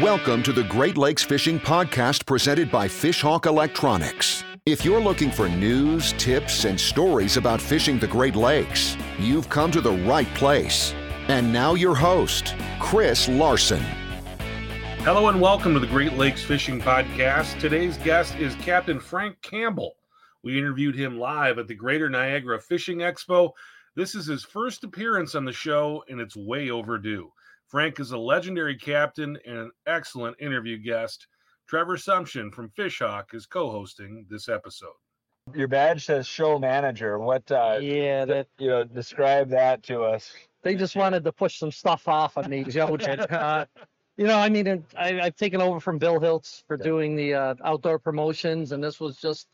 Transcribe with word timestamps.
Welcome 0.00 0.42
to 0.44 0.54
the 0.54 0.64
Great 0.64 0.96
Lakes 0.96 1.22
Fishing 1.22 1.60
Podcast 1.60 2.24
presented 2.24 2.70
by 2.70 2.88
Fishhawk 2.88 3.44
Electronics. 3.44 4.42
If 4.64 4.82
you're 4.82 4.98
looking 4.98 5.30
for 5.30 5.46
news, 5.46 6.14
tips, 6.14 6.64
and 6.64 6.80
stories 6.80 7.36
about 7.36 7.60
fishing 7.60 7.98
the 7.98 8.06
Great 8.06 8.34
Lakes, 8.34 8.96
you've 9.18 9.50
come 9.50 9.70
to 9.72 9.82
the 9.82 9.92
right 9.92 10.32
place. 10.32 10.94
And 11.28 11.52
now, 11.52 11.74
your 11.74 11.94
host, 11.94 12.54
Chris 12.78 13.28
Larson. 13.28 13.82
Hello 15.00 15.28
and 15.28 15.38
welcome 15.38 15.74
to 15.74 15.80
the 15.80 15.86
Great 15.86 16.14
Lakes 16.14 16.42
Fishing 16.42 16.80
Podcast. 16.80 17.60
Today's 17.60 17.98
guest 17.98 18.34
is 18.36 18.54
Captain 18.54 19.00
Frank 19.00 19.36
Campbell. 19.42 19.96
We 20.42 20.56
interviewed 20.56 20.94
him 20.94 21.18
live 21.18 21.58
at 21.58 21.68
the 21.68 21.74
Greater 21.74 22.08
Niagara 22.08 22.58
Fishing 22.58 23.00
Expo. 23.00 23.50
This 23.96 24.14
is 24.14 24.24
his 24.24 24.44
first 24.44 24.82
appearance 24.82 25.34
on 25.34 25.44
the 25.44 25.52
show, 25.52 26.02
and 26.08 26.22
it's 26.22 26.36
way 26.36 26.70
overdue. 26.70 27.30
Frank 27.70 28.00
is 28.00 28.10
a 28.10 28.18
legendary 28.18 28.74
captain 28.76 29.38
and 29.46 29.56
an 29.56 29.70
excellent 29.86 30.36
interview 30.40 30.76
guest. 30.76 31.28
Trevor 31.68 31.96
Sumption 31.96 32.52
from 32.52 32.68
Fishhawk 32.70 33.32
is 33.32 33.46
co-hosting 33.46 34.26
this 34.28 34.48
episode. 34.48 34.88
Your 35.54 35.68
badge 35.68 36.04
says 36.04 36.26
show 36.26 36.58
manager. 36.58 37.20
What? 37.20 37.48
Uh, 37.50 37.78
Yeah, 37.80 38.24
that 38.24 38.48
you 38.58 38.68
know, 38.68 38.82
describe 38.82 39.48
that 39.50 39.84
to 39.84 40.02
us. 40.02 40.32
they 40.62 40.74
just 40.74 40.96
wanted 40.96 41.22
to 41.24 41.32
push 41.32 41.58
some 41.58 41.70
stuff 41.70 42.08
off 42.08 42.36
on 42.36 42.50
me, 42.50 42.64
Joe 42.68 42.96
did. 42.96 43.20
Uh, 43.30 43.66
you 44.16 44.26
know, 44.26 44.36
I 44.36 44.48
mean, 44.48 44.84
I, 44.98 45.20
I've 45.20 45.36
taken 45.36 45.62
over 45.62 45.78
from 45.78 45.98
Bill 45.98 46.18
Hilts 46.18 46.64
for 46.66 46.76
doing 46.76 47.14
the 47.14 47.34
uh, 47.34 47.54
outdoor 47.64 48.00
promotions, 48.00 48.72
and 48.72 48.82
this 48.82 48.98
was 48.98 49.16
just 49.16 49.46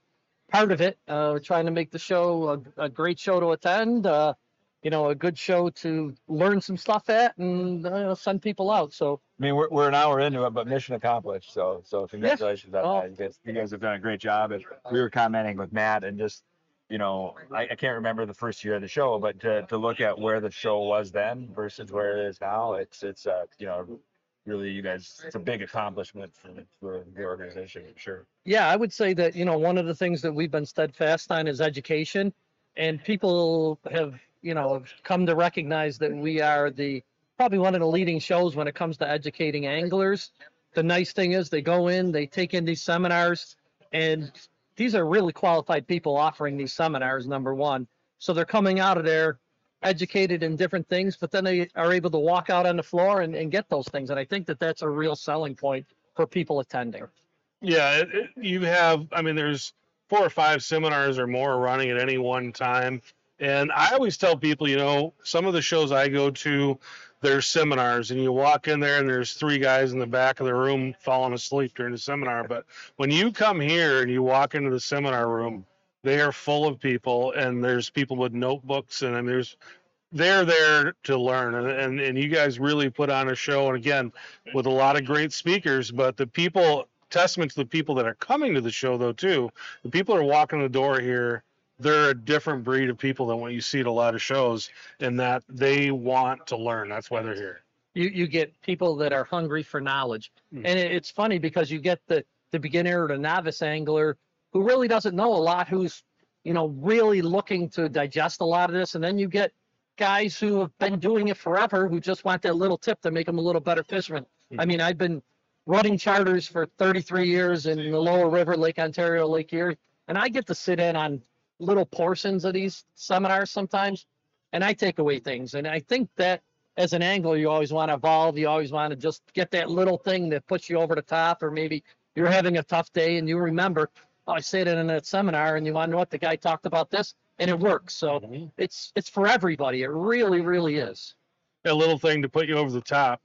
part 0.50 0.72
of 0.72 0.80
it. 0.80 0.98
Uh, 1.06 1.30
we're 1.34 1.38
trying 1.38 1.66
to 1.66 1.70
make 1.70 1.90
the 1.90 1.98
show 1.98 2.62
a, 2.78 2.84
a 2.84 2.88
great 2.88 3.18
show 3.18 3.40
to 3.40 3.50
attend. 3.50 4.06
Uh, 4.06 4.32
you 4.86 4.90
know, 4.90 5.08
a 5.08 5.16
good 5.16 5.36
show 5.36 5.68
to 5.70 6.14
learn 6.28 6.60
some 6.60 6.76
stuff 6.76 7.10
at 7.10 7.36
and 7.38 7.84
uh, 7.84 8.14
send 8.14 8.40
people 8.40 8.70
out. 8.70 8.92
So 8.92 9.20
I 9.36 9.42
mean, 9.42 9.56
we're, 9.56 9.68
we're 9.68 9.88
an 9.88 9.96
hour 9.96 10.20
into 10.20 10.46
it, 10.46 10.50
but 10.54 10.68
mission 10.68 10.94
accomplished. 10.94 11.52
So 11.52 11.82
so 11.84 12.06
congratulations 12.06 12.72
on 12.72 12.84
Oh. 12.84 13.00
that. 13.00 13.10
You 13.10 13.16
guys, 13.16 13.40
you 13.44 13.52
guys 13.52 13.70
have 13.72 13.80
done 13.80 13.94
a 13.94 13.98
great 13.98 14.20
job. 14.20 14.52
And 14.52 14.62
we 14.92 15.00
were 15.00 15.10
commenting 15.10 15.56
with 15.56 15.72
Matt 15.72 16.04
and 16.04 16.16
just, 16.16 16.44
you 16.88 16.98
know, 16.98 17.34
I, 17.52 17.62
I 17.72 17.74
can't 17.74 17.96
remember 17.96 18.26
the 18.26 18.34
first 18.44 18.62
year 18.64 18.76
of 18.76 18.82
the 18.82 18.86
show, 18.98 19.18
but 19.18 19.40
to, 19.40 19.62
to 19.72 19.76
look 19.76 20.00
at 20.00 20.16
where 20.24 20.38
the 20.40 20.52
show 20.52 20.78
was 20.84 21.10
then 21.10 21.48
versus 21.52 21.90
where 21.90 22.18
it 22.18 22.28
is 22.28 22.40
now, 22.40 22.74
it's 22.74 23.02
it's 23.02 23.26
uh 23.26 23.46
you 23.58 23.66
know 23.66 23.98
really 24.46 24.70
you 24.70 24.82
guys 24.82 25.20
it's 25.26 25.34
a 25.34 25.40
big 25.40 25.62
accomplishment 25.62 26.30
for, 26.40 26.50
for 26.78 27.04
the 27.16 27.24
organization 27.24 27.82
for 27.92 27.98
sure. 27.98 28.26
yeah, 28.44 28.68
I 28.68 28.76
would 28.76 28.92
say 28.92 29.14
that, 29.14 29.34
you 29.34 29.44
know, 29.44 29.58
one 29.58 29.78
of 29.78 29.86
the 29.86 29.96
things 30.02 30.22
that 30.22 30.32
we've 30.32 30.52
been 30.58 30.64
steadfast 30.76 31.32
on 31.32 31.48
is 31.48 31.60
education. 31.60 32.32
And 32.78 33.02
people 33.02 33.80
have, 33.90 34.20
you 34.46 34.54
know, 34.54 34.74
have 34.74 34.92
come 35.02 35.26
to 35.26 35.34
recognize 35.34 35.98
that 35.98 36.14
we 36.14 36.40
are 36.40 36.70
the 36.70 37.02
probably 37.36 37.58
one 37.58 37.74
of 37.74 37.80
the 37.80 37.86
leading 37.86 38.18
shows 38.18 38.54
when 38.54 38.68
it 38.68 38.74
comes 38.74 38.96
to 38.98 39.08
educating 39.08 39.66
anglers. 39.66 40.30
The 40.74 40.82
nice 40.82 41.12
thing 41.12 41.32
is 41.32 41.50
they 41.50 41.62
go 41.62 41.88
in, 41.88 42.12
they 42.12 42.26
take 42.26 42.54
in 42.54 42.64
these 42.64 42.82
seminars, 42.82 43.56
and 43.92 44.30
these 44.76 44.94
are 44.94 45.04
really 45.06 45.32
qualified 45.32 45.86
people 45.86 46.16
offering 46.16 46.56
these 46.56 46.72
seminars, 46.72 47.26
number 47.26 47.54
one. 47.54 47.86
So 48.18 48.32
they're 48.32 48.44
coming 48.44 48.78
out 48.78 48.96
of 48.96 49.04
there 49.04 49.38
educated 49.82 50.42
in 50.42 50.56
different 50.56 50.88
things, 50.88 51.16
but 51.16 51.30
then 51.30 51.44
they 51.44 51.68
are 51.74 51.92
able 51.92 52.10
to 52.10 52.18
walk 52.18 52.48
out 52.48 52.66
on 52.66 52.76
the 52.76 52.82
floor 52.82 53.20
and, 53.22 53.34
and 53.34 53.50
get 53.50 53.68
those 53.68 53.86
things. 53.88 54.10
And 54.10 54.18
I 54.18 54.24
think 54.24 54.46
that 54.46 54.58
that's 54.58 54.82
a 54.82 54.88
real 54.88 55.16
selling 55.16 55.54
point 55.54 55.86
for 56.14 56.26
people 56.26 56.60
attending. 56.60 57.02
Yeah, 57.60 57.98
it, 57.98 58.08
it, 58.14 58.30
you 58.36 58.60
have. 58.62 59.06
I 59.12 59.22
mean, 59.22 59.34
there's 59.34 59.72
four 60.08 60.20
or 60.20 60.30
five 60.30 60.62
seminars 60.62 61.18
or 61.18 61.26
more 61.26 61.58
running 61.58 61.90
at 61.90 61.98
any 61.98 62.18
one 62.18 62.52
time, 62.52 63.02
and 63.38 63.70
I 63.72 63.92
always 63.92 64.16
tell 64.16 64.36
people, 64.36 64.68
you 64.68 64.76
know, 64.76 65.14
some 65.22 65.46
of 65.46 65.52
the 65.52 65.62
shows 65.62 65.92
I 65.92 66.08
go 66.08 66.30
to, 66.30 66.78
there's 67.20 67.46
seminars, 67.46 68.10
and 68.10 68.22
you 68.22 68.32
walk 68.32 68.68
in 68.68 68.80
there, 68.80 68.98
and 68.98 69.08
there's 69.08 69.34
three 69.34 69.58
guys 69.58 69.92
in 69.92 69.98
the 69.98 70.06
back 70.06 70.40
of 70.40 70.46
the 70.46 70.54
room 70.54 70.94
falling 71.00 71.34
asleep 71.34 71.72
during 71.74 71.92
the 71.92 71.98
seminar. 71.98 72.44
But 72.44 72.64
when 72.96 73.10
you 73.10 73.32
come 73.32 73.60
here 73.60 74.02
and 74.02 74.10
you 74.10 74.22
walk 74.22 74.54
into 74.54 74.70
the 74.70 74.80
seminar 74.80 75.28
room, 75.28 75.66
they 76.02 76.20
are 76.20 76.32
full 76.32 76.66
of 76.66 76.78
people, 76.78 77.32
and 77.32 77.62
there's 77.62 77.90
people 77.90 78.16
with 78.16 78.32
notebooks, 78.32 79.02
and, 79.02 79.16
and 79.16 79.28
there's 79.28 79.56
they're 80.12 80.44
there 80.44 80.94
to 81.02 81.18
learn 81.18 81.54
and, 81.56 81.66
and 81.66 82.00
and 82.00 82.16
you 82.18 82.28
guys 82.28 82.60
really 82.60 82.88
put 82.88 83.10
on 83.10 83.28
a 83.28 83.34
show 83.34 83.66
and 83.66 83.76
again 83.76 84.12
with 84.54 84.66
a 84.66 84.70
lot 84.70 84.96
of 84.96 85.04
great 85.04 85.32
speakers 85.32 85.90
but 85.90 86.16
the 86.16 86.26
people 86.26 86.88
testament 87.10 87.50
to 87.50 87.56
the 87.56 87.66
people 87.66 87.94
that 87.94 88.06
are 88.06 88.14
coming 88.14 88.54
to 88.54 88.60
the 88.60 88.70
show 88.70 88.96
though 88.96 89.12
too 89.12 89.50
the 89.82 89.90
people 89.90 90.14
are 90.14 90.22
walking 90.22 90.60
the 90.60 90.68
door 90.68 91.00
here 91.00 91.42
they're 91.78 92.10
a 92.10 92.14
different 92.14 92.64
breed 92.64 92.88
of 92.88 92.98
people 92.98 93.26
than 93.26 93.38
what 93.38 93.52
you 93.52 93.60
see 93.60 93.80
at 93.80 93.86
a 93.86 93.90
lot 93.90 94.14
of 94.14 94.22
shows 94.22 94.70
in 95.00 95.16
that 95.16 95.42
they 95.48 95.90
want 95.90 96.46
to 96.46 96.56
learn. 96.56 96.88
That's 96.88 97.10
why 97.10 97.22
they're 97.22 97.34
here. 97.34 97.60
You 97.94 98.08
you 98.08 98.26
get 98.26 98.60
people 98.62 98.96
that 98.96 99.12
are 99.12 99.24
hungry 99.24 99.62
for 99.62 99.80
knowledge. 99.80 100.32
Mm. 100.54 100.62
and 100.64 100.78
it, 100.78 100.92
it's 100.92 101.10
funny 101.10 101.38
because 101.38 101.70
you 101.70 101.78
get 101.78 102.00
the 102.06 102.24
the 102.50 102.58
beginner 102.58 103.04
or 103.04 103.08
the 103.08 103.18
novice 103.18 103.62
angler 103.62 104.16
who 104.52 104.62
really 104.62 104.88
doesn't 104.88 105.14
know 105.14 105.34
a 105.34 105.36
lot 105.36 105.68
who's 105.68 106.02
you 106.44 106.52
know 106.52 106.68
really 106.78 107.22
looking 107.22 107.68
to 107.70 107.88
digest 107.88 108.40
a 108.40 108.44
lot 108.44 108.70
of 108.70 108.74
this. 108.74 108.94
And 108.94 109.02
then 109.02 109.18
you 109.18 109.28
get 109.28 109.52
guys 109.96 110.38
who 110.38 110.60
have 110.60 110.78
been 110.78 110.98
doing 110.98 111.28
it 111.28 111.36
forever 111.36 111.88
who 111.88 112.00
just 112.00 112.24
want 112.24 112.42
that 112.42 112.56
little 112.56 112.78
tip 112.78 113.00
to 113.00 113.10
make 113.10 113.26
them 113.26 113.38
a 113.38 113.40
little 113.40 113.60
better 113.60 113.82
fisherman 113.82 114.24
i 114.58 114.64
mean 114.64 114.80
i've 114.80 114.98
been 114.98 115.22
running 115.66 115.98
charters 115.98 116.46
for 116.46 116.66
33 116.78 117.26
years 117.26 117.66
in 117.66 117.78
the 117.78 117.98
lower 117.98 118.28
river 118.28 118.56
lake 118.56 118.78
ontario 118.78 119.26
lake 119.26 119.52
erie 119.52 119.76
and 120.08 120.18
i 120.18 120.28
get 120.28 120.46
to 120.46 120.54
sit 120.54 120.78
in 120.78 120.96
on 120.96 121.20
little 121.58 121.86
portions 121.86 122.44
of 122.44 122.54
these 122.54 122.84
seminars 122.94 123.50
sometimes 123.50 124.06
and 124.52 124.62
i 124.62 124.72
take 124.72 124.98
away 124.98 125.18
things 125.18 125.54
and 125.54 125.66
i 125.66 125.80
think 125.80 126.08
that 126.16 126.42
as 126.76 126.92
an 126.92 127.02
angler, 127.02 127.36
you 127.36 127.48
always 127.48 127.72
want 127.72 127.90
to 127.90 127.94
evolve. 127.94 128.36
You 128.36 128.48
always 128.48 128.72
want 128.72 128.90
to 128.90 128.96
just 128.96 129.22
get 129.32 129.50
that 129.52 129.70
little 129.70 129.96
thing 129.96 130.28
that 130.30 130.46
puts 130.46 130.68
you 130.68 130.78
over 130.78 130.94
the 130.94 131.02
top, 131.02 131.42
or 131.42 131.50
maybe 131.50 131.82
you're 132.14 132.30
having 132.30 132.58
a 132.58 132.62
tough 132.62 132.92
day 132.92 133.16
and 133.18 133.28
you 133.28 133.38
remember, 133.38 133.90
oh, 134.26 134.32
I 134.32 134.40
said 134.40 134.68
it 134.68 134.76
in 134.76 134.86
that 134.88 135.06
seminar, 135.06 135.56
and 135.56 135.66
you 135.66 135.72
want 135.72 135.88
to 135.88 135.92
know 135.92 135.98
what 135.98 136.10
the 136.10 136.18
guy 136.18 136.36
talked 136.36 136.66
about 136.66 136.90
this, 136.90 137.14
and 137.38 137.50
it 137.50 137.58
works. 137.58 137.94
So 137.94 138.20
mm-hmm. 138.20 138.46
it's 138.58 138.92
it's 138.94 139.08
for 139.08 139.26
everybody. 139.26 139.82
It 139.82 139.90
really, 139.90 140.40
really 140.40 140.76
is. 140.76 141.14
a 141.64 141.74
little 141.74 141.98
thing 141.98 142.22
to 142.22 142.28
put 142.28 142.46
you 142.46 142.56
over 142.56 142.70
the 142.70 142.80
top 142.80 143.20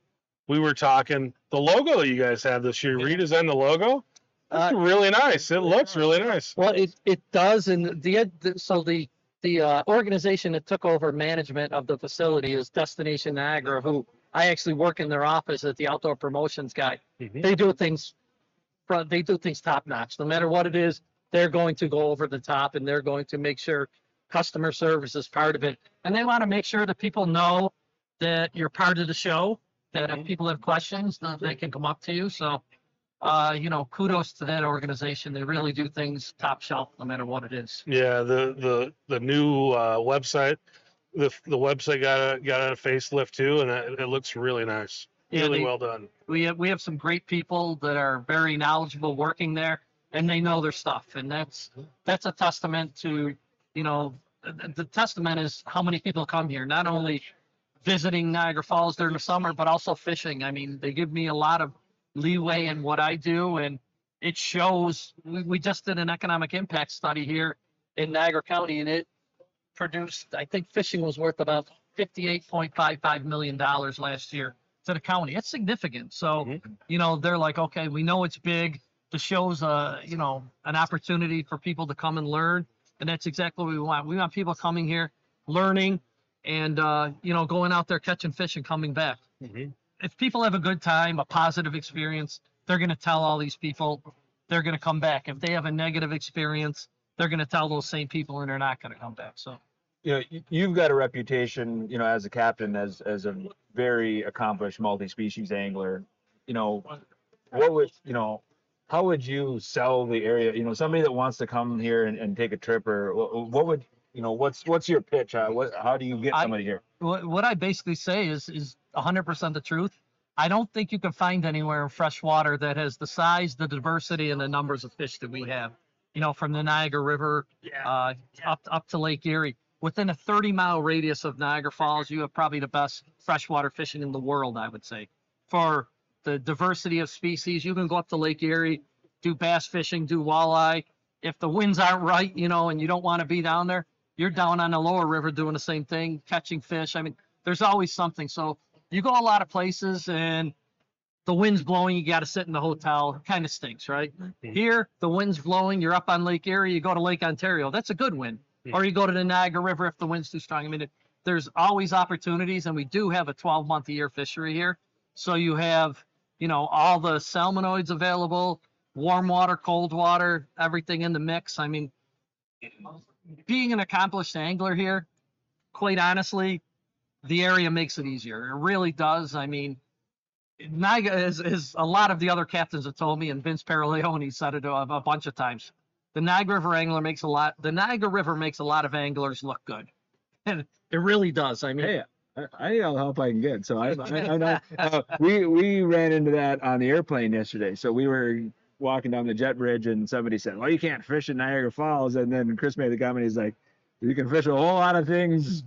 we 0.47 0.59
were 0.59 0.73
talking 0.73 1.33
the 1.51 1.59
logo 1.59 1.99
that 1.99 2.07
you 2.07 2.17
guys 2.17 2.43
have 2.43 2.61
this 2.63 2.83
year 2.83 2.97
redesigned 2.97 3.47
the 3.47 3.55
logo 3.55 4.03
it's 4.51 4.73
Uh, 4.73 4.77
really 4.77 5.09
nice 5.09 5.51
it 5.51 5.61
looks 5.61 5.95
really 5.95 6.19
nice 6.19 6.55
Well, 6.57 6.73
it 6.73 6.95
it 7.05 7.21
does, 7.31 7.67
and 7.67 8.01
the 8.01 8.29
the- 8.41 8.59
so 8.59 8.83
the 8.83 9.09
the 9.41 9.61
uh, 9.61 9.83
organization 9.87 10.51
that 10.51 10.67
took 10.67 10.85
over 10.85 11.11
management 11.11 11.73
of 11.73 11.87
the 11.87 11.97
facility 11.97 12.53
is 12.53 12.69
Destination 12.69 13.35
Niagara, 13.35 13.81
who 13.81 14.05
I 14.33 14.47
actually 14.47 14.73
work 14.73 14.99
in 14.99 15.09
their 15.09 15.25
office 15.25 15.63
as 15.63 15.75
the 15.77 15.87
outdoor 15.87 16.15
promotions 16.15 16.73
guy. 16.73 16.99
Mhm. 17.19 17.41
They 17.41 17.55
do 17.55 17.73
things, 17.73 18.13
front. 18.85 19.09
They 19.09 19.23
do 19.23 19.37
things 19.39 19.59
top 19.59 19.87
notch. 19.87 20.19
No 20.19 20.25
matter 20.25 20.47
what 20.47 20.67
it 20.67 20.75
is, 20.75 21.01
they're 21.31 21.49
going 21.49 21.73
to 21.75 21.87
go 21.87 22.11
over 22.11 22.27
the 22.27 22.37
top, 22.39 22.75
and 22.75 22.87
they're 22.87 23.01
going 23.01 23.25
to 23.25 23.37
make 23.39 23.57
sure 23.57 23.89
customer 24.29 24.71
service 24.71 25.15
is 25.15 25.27
part 25.27 25.55
of 25.55 25.63
it, 25.63 25.79
and 26.03 26.15
they 26.15 26.23
want 26.23 26.41
to 26.41 26.47
make 26.47 26.63
sure 26.65 26.85
that 26.85 26.97
people 26.99 27.25
know 27.25 27.73
that 28.19 28.55
you're 28.55 28.69
part 28.69 28.99
of 28.99 29.07
the 29.07 29.13
show. 29.13 29.59
That 29.93 30.09
if 30.11 30.23
people 30.25 30.47
have 30.47 30.61
questions, 30.61 31.17
that 31.17 31.39
they 31.41 31.55
can 31.55 31.69
come 31.71 31.85
up 31.85 31.99
to 32.03 32.13
you. 32.13 32.29
So 32.29 32.61
uh, 33.21 33.55
you 33.57 33.69
know, 33.69 33.85
kudos 33.91 34.33
to 34.33 34.45
that 34.45 34.63
organization. 34.63 35.33
They 35.33 35.43
really 35.43 35.71
do 35.71 35.87
things 35.87 36.33
top 36.39 36.61
shelf, 36.61 36.89
no 36.99 37.05
matter 37.05 37.25
what 37.25 37.43
it 37.43 37.53
is. 37.53 37.83
Yeah, 37.85 38.21
the 38.21 38.55
the 38.57 38.93
the 39.07 39.19
new 39.19 39.71
uh, 39.71 39.97
website, 39.97 40.57
the 41.13 41.29
the 41.45 41.57
website 41.57 42.01
got 42.01 42.35
a 42.35 42.39
got 42.39 42.71
a 42.71 42.75
facelift 42.75 43.31
too, 43.31 43.61
and 43.61 43.69
it, 43.69 43.99
it 43.99 44.07
looks 44.07 44.35
really 44.35 44.65
nice. 44.65 45.07
Yeah, 45.29 45.41
really 45.41 45.59
they- 45.59 45.65
well 45.65 45.77
done. 45.77 46.09
We 46.27 46.43
have 46.43 46.57
we 46.57 46.69
have 46.69 46.81
some 46.81 46.97
great 46.97 47.25
people 47.27 47.75
that 47.81 47.97
are 47.97 48.19
very 48.27 48.57
knowledgeable 48.57 49.15
working 49.15 49.53
there, 49.53 49.81
and 50.13 50.29
they 50.29 50.39
know 50.39 50.61
their 50.61 50.71
stuff, 50.71 51.15
and 51.15 51.29
that's 51.29 51.69
that's 52.05 52.25
a 52.25 52.31
testament 52.31 52.95
to, 52.97 53.35
you 53.75 53.83
know, 53.83 54.13
the, 54.43 54.73
the 54.75 54.85
testament 54.85 55.39
is 55.39 55.63
how 55.65 55.81
many 55.81 55.99
people 55.99 56.25
come 56.25 56.49
here, 56.49 56.65
not 56.65 56.87
only 56.87 57.21
visiting 57.83 58.31
Niagara 58.31 58.63
Falls 58.63 58.95
during 58.95 59.13
the 59.13 59.19
summer, 59.19 59.53
but 59.53 59.67
also 59.67 59.93
fishing. 59.95 60.43
I 60.43 60.51
mean, 60.51 60.79
they 60.81 60.91
give 60.91 61.11
me 61.11 61.27
a 61.27 61.33
lot 61.33 61.61
of 61.61 61.71
leeway 62.15 62.65
in 62.67 62.83
what 62.83 62.99
I 62.99 63.15
do, 63.15 63.57
and 63.57 63.79
it 64.21 64.37
shows. 64.37 65.13
We, 65.23 65.43
we 65.43 65.59
just 65.59 65.85
did 65.85 65.97
an 65.99 66.09
economic 66.09 66.53
impact 66.53 66.91
study 66.91 67.25
here 67.25 67.57
in 67.97 68.11
Niagara 68.11 68.43
County, 68.43 68.79
and 68.79 68.89
it 68.89 69.07
produced, 69.75 70.33
I 70.35 70.45
think 70.45 70.69
fishing 70.71 71.01
was 71.01 71.17
worth 71.17 71.39
about 71.39 71.69
fifty-eight 71.95 72.47
point 72.47 72.75
five 72.75 72.99
five 73.01 73.25
million 73.25 73.57
dollars 73.57 73.99
last 73.99 74.33
year 74.33 74.55
to 74.85 74.93
the 74.93 74.99
county. 74.99 75.35
It's 75.35 75.49
significant. 75.49 76.13
So, 76.13 76.45
Mhm. 76.45 76.61
you 76.87 76.97
know, 76.97 77.15
they're 77.17 77.37
like, 77.37 77.57
okay, 77.57 77.87
we 77.87 78.03
know 78.03 78.23
it's 78.23 78.37
big. 78.37 78.79
The 79.11 79.19
show's 79.19 79.61
a 79.61 80.01
you 80.05 80.17
know, 80.17 80.43
an 80.65 80.75
opportunity 80.75 81.43
for 81.43 81.57
people 81.57 81.87
to 81.87 81.95
come 81.95 82.17
and 82.17 82.27
learn. 82.27 82.65
And 82.99 83.09
that's 83.09 83.25
exactly 83.25 83.65
what 83.65 83.71
we 83.71 83.79
want. 83.79 84.05
We 84.05 84.15
want 84.17 84.31
people 84.31 84.53
coming 84.53 84.87
here, 84.87 85.11
learning, 85.47 85.99
and 86.45 86.79
uh, 86.79 87.11
you 87.23 87.33
know, 87.33 87.45
going 87.45 87.71
out 87.71 87.87
there 87.87 87.99
catching 87.99 88.31
fish 88.31 88.55
and 88.55 88.65
coming 88.65 88.93
back. 88.93 89.17
Mhm. 89.41 89.73
If 90.03 90.17
people 90.17 90.43
have 90.43 90.53
a 90.53 90.59
good 90.59 90.81
time, 90.81 91.19
a 91.19 91.25
positive 91.25 91.75
experience, 91.75 92.41
they're 92.65 92.79
gonna 92.79 92.95
tell 92.95 93.23
all 93.23 93.37
these 93.37 93.55
people 93.55 94.01
they're 94.47 94.63
gonna 94.63 94.79
come 94.79 94.99
back. 94.99 95.29
If 95.29 95.39
they 95.39 95.53
have 95.53 95.65
a 95.65 95.71
negative 95.71 96.11
experience, 96.11 96.87
they're 97.17 97.29
gonna 97.29 97.45
tell 97.45 97.69
those 97.69 97.85
same 97.85 98.07
people 98.07 98.41
and 98.41 98.49
they're 98.49 98.59
not 98.59 98.81
gonna 98.81 98.95
come 98.95 99.13
back. 99.13 99.33
So 99.35 99.57
you 100.03 100.13
know, 100.13 100.39
you've 100.49 100.73
got 100.73 100.89
a 100.91 100.95
reputation, 100.95 101.87
you 101.89 101.97
know, 101.99 102.05
as 102.05 102.25
a 102.25 102.29
captain, 102.29 102.75
as 102.75 103.01
as 103.01 103.25
a 103.25 103.35
very 103.75 104.23
accomplished 104.23 104.79
multi-species 104.79 105.51
angler. 105.51 106.03
you 106.47 106.53
know, 106.53 106.83
what 107.51 107.71
would, 107.73 107.91
you 108.03 108.13
know, 108.13 108.41
how 108.89 109.03
would 109.03 109.25
you 109.25 109.59
sell 109.59 110.05
the 110.05 110.25
area? 110.25 110.53
You 110.53 110.63
know, 110.63 110.73
somebody 110.73 111.03
that 111.03 111.11
wants 111.11 111.37
to 111.37 111.47
come 111.47 111.79
here 111.79 112.05
and, 112.05 112.17
and 112.17 112.35
take 112.35 112.51
a 112.51 112.57
trip 112.57 112.87
or 112.87 113.13
what, 113.13 113.65
would, 113.67 113.85
you 114.13 114.21
know, 114.21 114.31
what's, 114.31 114.65
what's 114.65 114.89
your 114.89 115.01
pitch? 115.01 115.35
Uh, 115.35 115.49
what, 115.49 115.71
how 115.81 115.95
do 115.97 116.05
you 116.05 116.17
get 116.17 116.33
I- 116.35 116.41
somebody 116.41 116.63
here? 116.63 116.81
what, 116.99 117.25
what 117.25 117.45
I 117.45 117.53
basically 117.53 117.95
say 117.95 118.27
is 118.27 118.49
is 118.49 118.75
100% 118.95 119.53
the 119.53 119.61
truth. 119.61 119.97
I 120.37 120.47
don't 120.47 120.71
think 120.71 120.91
you 120.91 120.99
can 120.99 121.11
find 121.11 121.45
anywhere 121.45 121.83
in 121.83 121.89
freshwater 121.89 122.57
that 122.57 122.77
has 122.77 122.97
the 122.97 123.07
size, 123.07 123.55
the 123.55 123.67
diversity, 123.67 124.31
and 124.31 124.39
the 124.39 124.47
numbers 124.47 124.83
of 124.83 124.93
fish 124.93 125.19
that 125.19 125.29
we 125.29 125.43
have. 125.49 125.73
You 126.13 126.21
know, 126.21 126.33
from 126.33 126.51
the 126.51 126.63
Niagara 126.63 127.01
River 127.01 127.45
uh, 127.85 128.13
up 128.45 128.61
up 128.69 128.87
to 128.89 128.97
Lake 128.97 129.25
Erie. 129.25 129.55
Within 129.81 130.09
a 130.09 130.13
30 130.13 130.51
mile 130.51 130.81
radius 130.81 131.25
of 131.25 131.39
Niagara 131.39 131.71
Falls, 131.71 132.09
you 132.09 132.21
have 132.21 132.33
probably 132.33 132.59
the 132.59 132.67
best 132.67 133.03
freshwater 133.19 133.69
fishing 133.69 134.01
in 134.01 134.11
the 134.11 134.19
world, 134.19 134.57
I 134.57 134.67
would 134.67 134.85
say. 134.85 135.07
For 135.47 135.87
the 136.23 136.37
diversity 136.37 136.99
of 136.99 137.09
species, 137.09 137.65
you 137.65 137.73
can 137.73 137.87
go 137.87 137.95
up 137.95 138.09
to 138.09 138.15
Lake 138.15 138.43
Erie, 138.43 138.81
do 139.21 139.33
bass 139.33 139.65
fishing, 139.65 140.05
do 140.05 140.23
walleye. 140.23 140.83
If 141.23 141.39
the 141.39 141.49
winds 141.49 141.79
aren't 141.79 142.03
right, 142.03 142.35
you 142.35 142.47
know, 142.47 142.69
and 142.69 142.79
you 142.81 142.87
don't 142.87 143.03
want 143.03 143.21
to 143.21 143.25
be 143.25 143.41
down 143.41 143.67
there, 143.67 143.85
you're 144.17 144.29
down 144.29 144.59
on 144.59 144.71
the 144.71 144.79
lower 144.79 145.07
river 145.07 145.31
doing 145.31 145.53
the 145.53 145.59
same 145.59 145.85
thing, 145.85 146.21
catching 146.27 146.61
fish. 146.61 146.95
I 146.95 147.01
mean, 147.01 147.15
there's 147.43 147.61
always 147.61 147.93
something. 147.93 148.27
So 148.27 148.57
you 148.91 149.01
go 149.01 149.11
a 149.11 149.21
lot 149.23 149.41
of 149.41 149.49
places 149.49 150.07
and 150.09 150.53
the 151.25 151.33
wind's 151.33 151.63
blowing, 151.63 151.95
you 151.95 152.05
got 152.05 152.19
to 152.19 152.25
sit 152.25 152.47
in 152.47 152.53
the 152.53 152.61
hotel. 152.61 153.21
Kind 153.25 153.45
of 153.45 153.51
stinks, 153.51 153.87
right? 153.87 154.11
Mhm. 154.19 154.53
Here, 154.53 154.89
the 154.99 155.09
wind's 155.09 155.39
blowing, 155.39 155.81
you're 155.81 155.93
up 155.93 156.09
on 156.09 156.23
Lake 156.23 156.45
Erie, 156.47 156.73
you 156.73 156.81
go 156.81 156.93
to 156.93 157.01
Lake 157.01 157.23
Ontario. 157.23 157.71
That's 157.71 157.89
a 157.89 157.93
good 157.93 158.13
wind. 158.13 158.39
Mhm. 158.65 158.73
Or 158.73 158.83
you 158.83 158.91
go 158.91 159.07
to 159.07 159.13
the 159.13 159.23
Niagara 159.23 159.61
River 159.61 159.87
if 159.87 159.97
the 159.97 160.07
wind's 160.07 160.29
too 160.29 160.39
strong. 160.39 160.65
I 160.65 160.67
mean, 160.67 160.81
it, 160.81 160.91
there's 161.23 161.47
always 161.55 161.93
opportunities, 161.93 162.65
and 162.65 162.75
we 162.75 162.83
do 162.85 163.09
have 163.09 163.27
a 163.29 163.33
12 163.33 163.67
month 163.67 163.87
a 163.89 163.93
year 163.93 164.09
fishery 164.09 164.53
here. 164.53 164.77
So 165.13 165.35
you 165.35 165.55
have, 165.55 166.03
you 166.39 166.47
know, 166.47 166.65
all 166.67 166.99
the 166.99 167.15
salmonoids 167.15 167.91
available, 167.91 168.61
warm 168.95 169.27
water, 169.27 169.55
cold 169.55 169.93
water, 169.93 170.47
everything 170.59 171.01
in 171.01 171.13
the 171.13 171.19
mix. 171.19 171.59
I 171.59 171.67
mean, 171.67 171.91
being 173.45 173.73
an 173.73 173.79
accomplished 173.79 174.35
angler 174.35 174.73
here, 174.75 175.07
quite 175.73 175.99
honestly, 175.99 176.61
the 177.23 177.43
area 177.43 177.69
makes 177.69 177.97
it 177.97 178.05
easier. 178.05 178.49
It 178.49 178.55
really 178.55 178.91
does. 178.91 179.35
I 179.35 179.45
mean, 179.45 179.77
Niagara 180.69 181.21
is, 181.21 181.39
is 181.39 181.75
a 181.77 181.85
lot 181.85 182.11
of 182.11 182.19
the 182.19 182.29
other 182.29 182.45
captains 182.45 182.85
have 182.85 182.95
told 182.95 183.19
me, 183.19 183.29
and 183.29 183.43
Vince 183.43 183.63
Pierleoni 183.63 184.33
said 184.33 184.55
it 184.55 184.65
a, 184.65 184.71
a 184.73 185.01
bunch 185.01 185.25
of 185.25 185.35
times. 185.35 185.71
The 186.13 186.21
Niagara 186.21 186.55
River 186.55 186.75
angler 186.75 187.01
makes 187.01 187.23
a 187.23 187.27
lot. 187.27 187.55
The 187.61 187.71
Niagara 187.71 188.09
River 188.09 188.35
makes 188.35 188.59
a 188.59 188.63
lot 188.63 188.85
of 188.85 188.93
anglers 188.93 189.43
look 189.43 189.61
good, 189.65 189.87
and 190.45 190.65
it 190.91 190.97
really 190.97 191.31
does. 191.31 191.63
I 191.63 191.73
mean, 191.73 191.85
Hey, 191.85 192.03
I, 192.35 192.45
I 192.59 192.71
need 192.71 192.81
all 192.81 192.93
the 192.93 192.99
help 192.99 193.19
I 193.19 193.29
can 193.29 193.41
get. 193.41 193.65
So 193.65 193.79
I, 193.79 193.91
I, 193.91 194.33
I 194.33 194.37
know 194.37 194.59
uh, 194.79 195.01
we 195.19 195.45
we 195.45 195.81
ran 195.81 196.11
into 196.11 196.31
that 196.31 196.61
on 196.63 196.79
the 196.79 196.89
airplane 196.89 197.31
yesterday. 197.31 197.75
So 197.75 197.91
we 197.91 198.07
were 198.07 198.41
walking 198.79 199.11
down 199.11 199.27
the 199.27 199.33
jet 199.33 199.57
bridge 199.57 199.87
and 199.87 200.09
somebody 200.09 200.37
said, 200.37 200.57
"Well, 200.57 200.69
you 200.69 200.79
can't 200.79 201.03
fish 201.03 201.29
in 201.29 201.37
Niagara 201.37 201.71
Falls." 201.71 202.15
And 202.15 202.31
then 202.31 202.57
Chris 202.57 202.75
made 202.75 202.91
the 202.91 202.97
comment. 202.97 203.23
He's 203.23 203.37
like, 203.37 203.55
"You 204.01 204.13
can 204.13 204.29
fish 204.29 204.47
a 204.47 204.55
whole 204.55 204.75
lot 204.75 204.97
of 204.97 205.07
things 205.07 205.63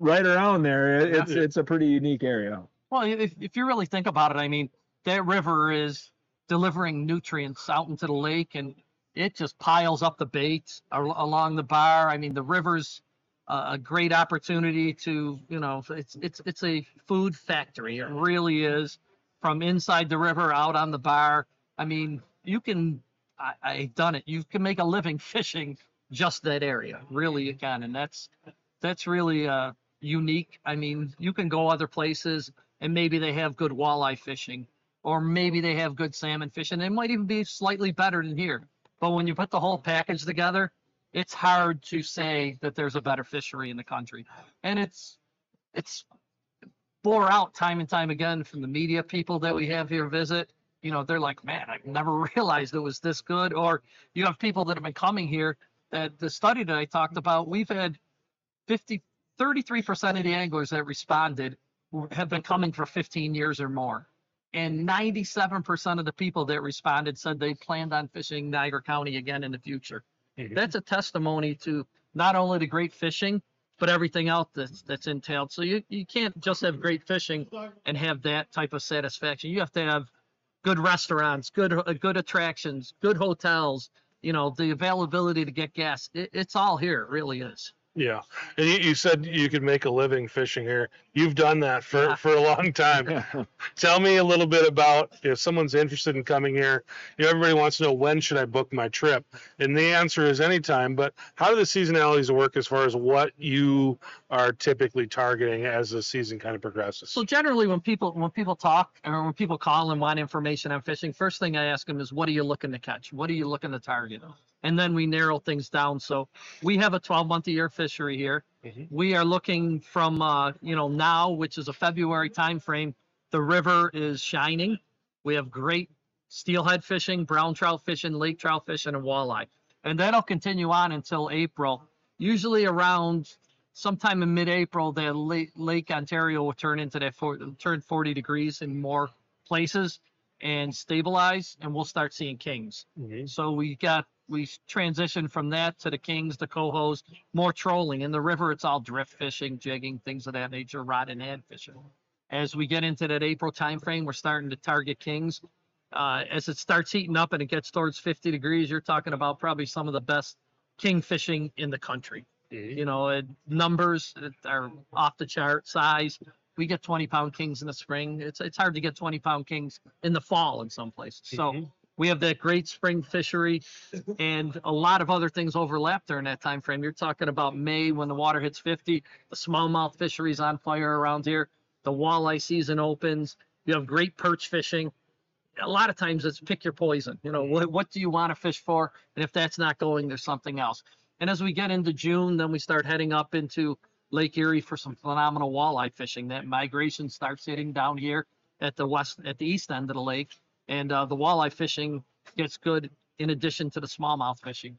right 0.00 0.26
around 0.26 0.62
there. 0.62 0.98
It's 1.00 1.30
Yeah. 1.30 1.42
it's 1.42 1.56
a 1.56 1.64
pretty 1.64 1.86
unique 1.86 2.24
area." 2.24 2.62
Well, 2.90 3.02
if, 3.02 3.32
if 3.40 3.56
you 3.56 3.66
really 3.66 3.86
think 3.86 4.08
about 4.08 4.32
it, 4.32 4.38
I 4.38 4.48
mean, 4.48 4.68
that 5.04 5.24
river 5.24 5.70
is 5.70 6.10
delivering 6.48 7.06
nutrients 7.06 7.70
out 7.70 7.86
into 7.86 8.06
the 8.06 8.12
lake 8.12 8.56
and 8.56 8.74
it 9.14 9.36
just 9.36 9.58
piles 9.58 10.02
up 10.02 10.18
the 10.18 10.26
bait 10.26 10.82
along 10.90 11.54
the 11.56 11.62
bar. 11.62 12.08
I 12.08 12.16
mean, 12.16 12.34
the 12.34 12.42
river's 12.42 13.02
a, 13.46 13.78
great 13.78 14.12
opportunity 14.12 14.92
to, 14.92 15.38
you 15.48 15.60
know, 15.60 15.82
it's, 15.90 16.16
it's, 16.16 16.40
it's 16.46 16.62
a 16.62 16.86
food 17.06 17.36
factory. 17.36 17.98
It 17.98 18.08
really 18.08 18.64
is 18.64 18.98
from 19.40 19.62
inside 19.62 20.08
the 20.08 20.18
river 20.18 20.52
out 20.52 20.76
on 20.76 20.90
the 20.90 20.98
bar. 20.98 21.46
I 21.78 21.84
mean, 21.84 22.22
you 22.44 22.60
can, 22.60 23.02
I, 23.38 23.52
I've 23.62 23.94
done 23.94 24.14
it. 24.14 24.24
You 24.26 24.44
can 24.44 24.62
make 24.62 24.78
a 24.78 24.84
living 24.84 25.18
fishing 25.34 25.78
just 26.10 26.42
that 26.44 26.62
area. 26.62 27.00
Really, 27.10 27.44
you 27.44 27.54
can. 27.54 27.82
And 27.82 27.94
that's, 27.94 28.28
that's 28.80 29.06
really, 29.06 29.48
uh, 29.48 29.72
unique. 30.00 30.60
I 30.64 30.76
mean, 30.76 31.14
you 31.18 31.32
can 31.32 31.48
go 31.48 31.68
other 31.68 31.86
places 31.86 32.50
and 32.80 32.92
maybe 32.92 33.18
they 33.18 33.32
have 33.34 33.56
good 33.56 33.72
walleye 33.72 34.18
fishing 34.18 34.66
or 35.02 35.20
maybe 35.20 35.60
they 35.60 35.74
have 35.76 35.96
good 35.96 36.14
salmon 36.14 36.50
fishing. 36.50 36.78
They 36.78 36.88
might 36.88 37.10
even 37.10 37.26
be 37.26 37.44
slightly 37.44 37.92
better 37.92 38.22
than 38.22 38.36
here. 38.36 38.68
But 39.00 39.10
when 39.10 39.26
you 39.26 39.34
put 39.34 39.50
the 39.50 39.60
whole 39.60 39.78
package 39.78 40.24
together, 40.24 40.72
it's 41.12 41.32
hard 41.32 41.82
to 41.84 42.02
say 42.02 42.56
that 42.60 42.74
there's 42.74 42.96
a 42.96 43.00
better 43.00 43.24
fishery 43.24 43.70
in 43.70 43.76
the 43.76 43.84
country. 43.84 44.26
And 44.62 44.78
it's 44.78 45.18
it's 45.74 46.04
bore 47.02 47.30
out 47.30 47.54
time 47.54 47.80
and 47.80 47.88
time 47.88 48.10
again 48.10 48.44
from 48.44 48.60
the 48.60 48.68
media 48.68 49.02
people 49.02 49.38
that 49.40 49.54
we 49.54 49.66
have 49.68 49.88
here 49.88 50.06
visit. 50.06 50.52
You 50.82 50.90
know, 50.90 51.02
they're 51.02 51.20
like, 51.20 51.44
man, 51.44 51.66
I've 51.68 51.84
never 51.86 52.26
realized 52.36 52.74
it 52.74 52.80
was 52.80 53.00
this 53.00 53.20
good. 53.20 53.52
Or 53.52 53.82
you 54.14 54.24
have 54.26 54.38
people 54.38 54.64
that 54.66 54.76
have 54.76 54.84
been 54.84 54.92
coming 54.92 55.26
here 55.26 55.56
that 55.90 56.18
the 56.18 56.30
study 56.30 56.62
that 56.64 56.76
I 56.76 56.84
talked 56.84 57.16
about, 57.16 57.48
we've 57.48 57.68
had 57.68 57.98
50, 58.68 59.02
33% 59.40 60.18
of 60.18 60.24
the 60.24 60.34
anglers 60.34 60.70
that 60.70 60.84
responded 60.84 61.56
have 62.12 62.28
been 62.28 62.42
coming 62.42 62.70
for 62.72 62.86
15 62.86 63.34
years 63.34 63.60
or 63.60 63.68
more. 63.68 64.06
And 64.52 64.86
97% 64.86 65.98
of 65.98 66.04
the 66.04 66.12
people 66.12 66.44
that 66.46 66.60
responded 66.60 67.18
said 67.18 67.38
they 67.38 67.54
planned 67.54 67.92
on 67.92 68.08
fishing 68.08 68.50
Niagara 68.50 68.82
County 68.82 69.16
again 69.16 69.44
in 69.44 69.52
the 69.52 69.58
future. 69.58 70.04
Mhm. 70.38 70.54
That's 70.54 70.74
a 70.74 70.80
testimony 70.80 71.54
to 71.56 71.86
not 72.14 72.36
only 72.36 72.58
the 72.58 72.66
great 72.66 72.92
fishing, 72.92 73.40
but 73.78 73.88
everything 73.88 74.28
else 74.28 74.48
that's, 74.54 74.82
that's 74.82 75.06
entailed. 75.06 75.50
So 75.52 75.62
you, 75.62 75.82
you 75.88 76.04
can't 76.04 76.38
just 76.40 76.60
have 76.60 76.80
great 76.80 77.06
fishing 77.06 77.46
and 77.86 77.96
have 77.96 78.22
that 78.22 78.52
type 78.52 78.72
of 78.72 78.82
satisfaction. 78.82 79.50
You 79.50 79.60
have 79.60 79.72
to 79.72 79.82
have 79.82 80.10
good 80.64 80.78
restaurants, 80.78 81.48
good, 81.48 81.72
uh, 81.72 81.92
good 81.94 82.16
attractions, 82.18 82.92
good 83.00 83.16
hotels, 83.16 83.90
you 84.20 84.32
know, 84.32 84.50
the 84.50 84.70
availability 84.70 85.44
to 85.44 85.50
get 85.50 85.72
gas. 85.72 86.10
It, 86.12 86.28
it's 86.32 86.56
all 86.56 86.76
here. 86.76 87.02
It 87.02 87.08
really 87.08 87.40
is. 87.40 87.72
Yeah, 87.96 88.20
and 88.56 88.66
you, 88.68 88.74
you 88.74 88.94
said 88.94 89.26
you 89.26 89.48
could 89.48 89.64
make 89.64 89.84
a 89.84 89.90
living 89.90 90.28
fishing 90.28 90.62
here. 90.62 90.90
You've 91.12 91.34
done 91.34 91.58
that 91.60 91.82
for 91.82 92.04
Yeah. 92.04 92.14
for 92.14 92.34
a 92.34 92.40
long 92.40 92.72
time. 92.72 93.24
Tell 93.76 93.98
me 93.98 94.16
a 94.18 94.24
little 94.24 94.46
bit 94.46 94.66
about 94.66 95.10
if 95.24 95.40
someone's 95.40 95.74
interested 95.74 96.14
in 96.14 96.22
coming 96.22 96.54
here. 96.54 96.84
You 97.18 97.24
know, 97.24 97.30
everybody 97.30 97.54
wants 97.54 97.78
to 97.78 97.84
know 97.84 97.92
when 97.92 98.20
should 98.20 98.38
I 98.38 98.44
book 98.44 98.72
my 98.72 98.86
trip, 98.88 99.26
and 99.58 99.76
the 99.76 99.92
answer 99.92 100.24
is 100.24 100.40
anytime. 100.40 100.94
But 100.94 101.14
how 101.34 101.50
do 101.50 101.56
the 101.56 101.62
seasonalities 101.62 102.30
work 102.30 102.56
as 102.56 102.68
far 102.68 102.84
as 102.84 102.94
what 102.94 103.32
you 103.36 103.98
are 104.30 104.52
typically 104.52 105.08
targeting 105.08 105.66
as 105.66 105.90
the 105.90 106.02
season 106.02 106.38
kind 106.38 106.54
of 106.54 106.62
progresses? 106.62 107.10
So 107.10 107.24
generally, 107.24 107.66
when 107.66 107.80
people 107.80 108.12
when 108.12 108.30
people 108.30 108.54
talk 108.54 109.00
or 109.04 109.24
when 109.24 109.32
people 109.32 109.58
call 109.58 109.90
and 109.90 110.00
want 110.00 110.20
information 110.20 110.70
on 110.70 110.80
fishing, 110.82 111.12
first 111.12 111.40
thing 111.40 111.56
I 111.56 111.64
ask 111.64 111.88
them 111.88 112.00
is, 112.00 112.12
"What 112.12 112.28
are 112.28 112.32
you 112.32 112.44
looking 112.44 112.70
to 112.70 112.78
catch? 112.78 113.12
What 113.12 113.28
are 113.30 113.34
you 113.34 113.48
looking 113.48 113.72
to 113.72 113.80
target?" 113.80 114.22
And 114.62 114.78
then 114.78 114.94
we 114.94 115.06
narrow 115.06 115.38
things 115.38 115.68
down. 115.70 116.00
So 116.00 116.28
we 116.62 116.76
have 116.78 116.94
a 116.94 117.00
12 117.00 117.26
month 117.26 117.46
a 117.46 117.50
year 117.50 117.68
fishery 117.68 118.16
here. 118.16 118.44
Mhm. 118.64 118.88
We 118.90 119.14
are 119.14 119.24
looking 119.24 119.80
from 119.80 120.20
uh, 120.20 120.52
you 120.60 120.76
know 120.76 120.88
now, 120.88 121.30
which 121.30 121.56
is 121.58 121.68
a 121.68 121.72
February 121.72 122.28
timeframe. 122.30 122.94
The 123.30 123.40
river 123.40 123.90
is 123.94 124.20
shining. 124.20 124.78
We 125.24 125.34
have 125.34 125.50
great 125.50 125.90
steelhead 126.28 126.84
fishing, 126.84 127.24
brown 127.24 127.54
trout 127.54 127.82
fishing, 127.84 128.12
lake 128.12 128.38
trout 128.38 128.66
fishing, 128.66 128.94
and 128.94 129.04
walleye, 129.04 129.46
and 129.84 129.98
that'll 129.98 130.22
continue 130.22 130.70
on 130.70 130.92
until 130.92 131.30
April. 131.32 131.82
Usually 132.18 132.66
around 132.66 133.34
sometime 133.72 134.22
in 134.22 134.34
mid-April, 134.34 134.92
the 134.92 135.12
lake, 135.12 135.52
Lake 135.56 135.90
Ontario 135.90 136.42
will 136.42 136.52
turn 136.52 136.78
into 136.78 136.98
that 136.98 137.14
for, 137.14 137.38
turn 137.58 137.80
40 137.80 138.12
degrees 138.12 138.60
in 138.62 138.78
more 138.78 139.08
places 139.46 140.00
and 140.42 140.74
stabilize, 140.74 141.56
and 141.60 141.72
we'll 141.74 141.84
start 141.84 142.12
seeing 142.12 142.36
kings. 142.36 142.86
Mhm. 142.98 143.28
So 143.28 143.52
we 143.52 143.76
got 143.76 144.06
we 144.30 144.46
transitioned 144.46 145.30
from 145.30 145.50
that 145.50 145.78
to 145.80 145.90
the 145.90 145.98
kings, 145.98 146.36
the 146.38 146.46
cohos, 146.48 147.02
more 147.34 147.52
trolling 147.52 148.02
in 148.02 148.12
the 148.12 148.20
river. 148.20 148.52
It's 148.52 148.64
all 148.64 148.80
drift 148.80 149.12
fishing, 149.14 149.58
jigging, 149.58 149.98
things 150.00 150.26
of 150.26 150.34
that 150.34 150.50
nature, 150.52 150.84
rod 150.84 151.10
and 151.10 151.20
hand 151.20 151.44
fishing. 151.48 151.74
As 152.30 152.54
we 152.56 152.66
get 152.66 152.84
into 152.84 153.08
that 153.08 153.22
April 153.24 153.52
timeframe, 153.52 154.04
we're 154.06 154.12
starting 154.12 154.50
to 154.50 154.56
target 154.56 155.00
kings. 155.00 155.42
Uh, 155.92 156.24
as 156.30 156.48
it 156.48 156.56
starts 156.56 156.92
heating 156.92 157.16
up 157.16 157.32
and 157.32 157.42
it 157.42 157.46
gets 157.46 157.70
towards 157.72 157.98
50 157.98 158.30
degrees, 158.30 158.70
you're 158.70 158.80
talking 158.80 159.12
about 159.12 159.40
probably 159.40 159.66
some 159.66 159.88
of 159.88 159.94
the 159.94 160.00
best 160.00 160.36
king 160.78 161.02
fishing 161.02 161.52
in 161.56 161.70
the 161.70 161.78
country 161.78 162.24
Mhm. 162.52 162.76
you 162.78 162.84
know, 162.84 163.08
uh, 163.08 163.22
numbers 163.46 164.12
that 164.14 164.32
are 164.44 164.72
off 164.92 165.16
the 165.18 165.26
chart 165.26 165.66
size. 165.68 166.18
We 166.56 166.66
get 166.66 166.82
20 166.82 167.06
pound 167.06 167.34
kings 167.34 167.62
in 167.62 167.66
the 167.66 167.72
spring. 167.72 168.20
It's 168.20 168.40
it's 168.40 168.56
hard 168.56 168.74
to 168.74 168.80
get 168.80 168.96
20 168.96 169.18
pound 169.18 169.46
kings 169.46 169.80
in 170.02 170.12
the 170.12 170.20
fall 170.20 170.62
in 170.62 170.70
some 170.70 170.90
places. 170.92 171.22
So 171.24 171.52
Mhm. 171.52 171.72
We 172.00 172.08
have 172.08 172.20
that 172.20 172.38
great 172.38 172.66
spring 172.66 173.02
fishery 173.02 173.60
and 174.18 174.58
a 174.64 174.72
lot 174.72 175.02
of 175.02 175.10
other 175.10 175.28
things 175.28 175.54
overlap 175.54 176.06
during 176.06 176.24
that 176.24 176.40
time 176.40 176.62
frame. 176.62 176.82
You're 176.82 176.92
talking 176.92 177.28
about 177.28 177.54
May 177.54 177.92
when 177.92 178.08
the 178.08 178.14
water 178.14 178.40
hits 178.40 178.58
50, 178.58 179.04
the 179.28 179.36
smallmouth 179.36 179.96
fisheries 179.96 180.40
on 180.40 180.56
fire 180.56 180.98
around 180.98 181.26
here. 181.26 181.50
The 181.82 181.92
walleye 181.92 182.40
season 182.40 182.78
opens. 182.78 183.36
You 183.66 183.74
have 183.74 183.86
great 183.86 184.16
perch 184.16 184.48
fishing. 184.48 184.90
A 185.60 185.68
lot 185.68 185.90
of 185.90 185.96
times 185.96 186.24
it's 186.24 186.40
pick 186.40 186.64
your 186.64 186.72
poison. 186.72 187.18
You 187.22 187.32
know, 187.32 187.44
what, 187.44 187.70
what 187.70 187.90
do 187.90 188.00
you 188.00 188.08
want 188.08 188.30
to 188.30 188.34
fish 188.34 188.64
for? 188.64 188.92
And 189.14 189.22
if 189.22 189.30
that's 189.30 189.58
not 189.58 189.76
going, 189.76 190.08
there's 190.08 190.24
something 190.24 190.58
else. 190.58 190.82
And 191.20 191.28
as 191.28 191.42
we 191.42 191.52
get 191.52 191.70
into 191.70 191.92
June, 191.92 192.38
then 192.38 192.50
we 192.50 192.58
start 192.58 192.86
heading 192.86 193.12
up 193.12 193.34
into 193.34 193.78
Lake 194.10 194.38
Erie 194.38 194.62
for 194.62 194.78
some 194.78 194.96
phenomenal 194.96 195.52
walleye 195.52 195.92
fishing. 195.92 196.28
That 196.28 196.46
migration 196.46 197.10
starts 197.10 197.44
hitting 197.44 197.74
down 197.74 197.98
here. 197.98 198.26
at 198.62 198.74
the 198.76 198.86
west, 198.86 199.20
at 199.26 199.36
the 199.36 199.44
east 199.44 199.70
end 199.70 199.90
of 199.90 199.96
the 199.96 200.02
lake. 200.02 200.30
And, 200.70 200.92
uh, 200.92 201.04
the 201.04 201.16
walleye 201.16 201.52
fishing 201.52 202.02
gets 202.36 202.56
good 202.56 202.90
in 203.18 203.30
addition 203.30 203.68
to 203.70 203.80
the 203.80 203.86
smallmouth 203.86 204.40
fishing. 204.40 204.78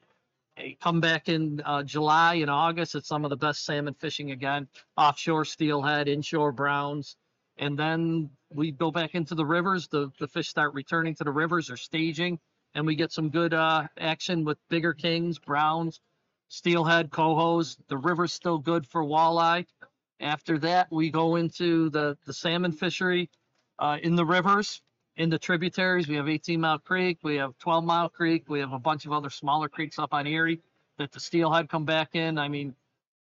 Come 0.81 1.01
back 1.01 1.29
in, 1.29 1.62
uh, 1.65 1.83
July 1.83 2.36
and 2.36 2.50
August, 2.50 2.95
it's 2.95 3.07
some 3.07 3.25
of 3.25 3.29
the 3.29 3.38
best 3.38 3.65
salmon 3.65 3.93
fishing 3.93 4.31
again, 4.31 4.67
offshore 4.98 5.45
steelhead, 5.45 6.07
inshore 6.07 6.51
browns. 6.51 7.17
And 7.57 7.77
then 7.77 8.29
we 8.50 8.71
go 8.71 8.89
back 8.89 9.15
into 9.15 9.36
the 9.36 9.45
rivers, 9.45 9.88
the, 9.89 10.12
the 10.17 10.27
fish 10.27 10.48
start 10.48 10.74
returning 10.74 11.13
to 11.15 11.24
the 11.24 11.31
rivers 11.31 11.69
or 11.69 11.77
staging. 11.77 12.39
And 12.74 12.88
we 12.88 12.95
get 12.95 13.12
some 13.12 13.29
good, 13.29 13.53
uh, 13.53 13.88
action 13.98 14.45
with 14.45 14.57
bigger 14.69 14.93
kings, 14.93 15.39
browns, 15.39 16.00
steelhead, 16.48 17.10
cohos. 17.12 17.77
The 17.89 17.98
river's 17.98 18.31
still 18.31 18.57
good 18.57 18.88
for 18.88 19.03
walleye. 19.03 19.65
After 20.21 20.57
that, 20.60 20.88
we 20.89 21.10
go 21.10 21.36
into 21.36 21.89
the, 21.89 22.17
the 22.25 22.33
salmon 22.33 22.71
fishery 22.71 23.29
uh, 23.79 23.98
in 24.01 24.15
the 24.15 24.25
rivers, 24.25 24.81
in 25.18 25.30
the 25.30 25.38
tributaries. 25.39 26.08
We 26.08 26.15
have 26.15 26.30
18 26.30 26.60
Mile 26.62 26.80
Creek, 26.80 27.20
we 27.24 27.36
have 27.36 27.58
12 27.58 27.84
Mile 27.84 28.10
Creek, 28.10 28.46
we 28.48 28.60
have 28.60 28.74
a 28.74 28.80
bunch 28.80 29.06
of 29.06 29.12
other 29.12 29.30
smaller 29.30 29.70
creeks 29.70 30.00
up 30.00 30.13
on 30.13 30.25
Erie 30.27 30.62
that 30.98 31.12
the 31.12 31.20
steelhead 31.20 31.70
come 31.70 31.86
back 31.86 32.15
in. 32.15 32.38
I 32.38 32.48
mean, 32.48 32.75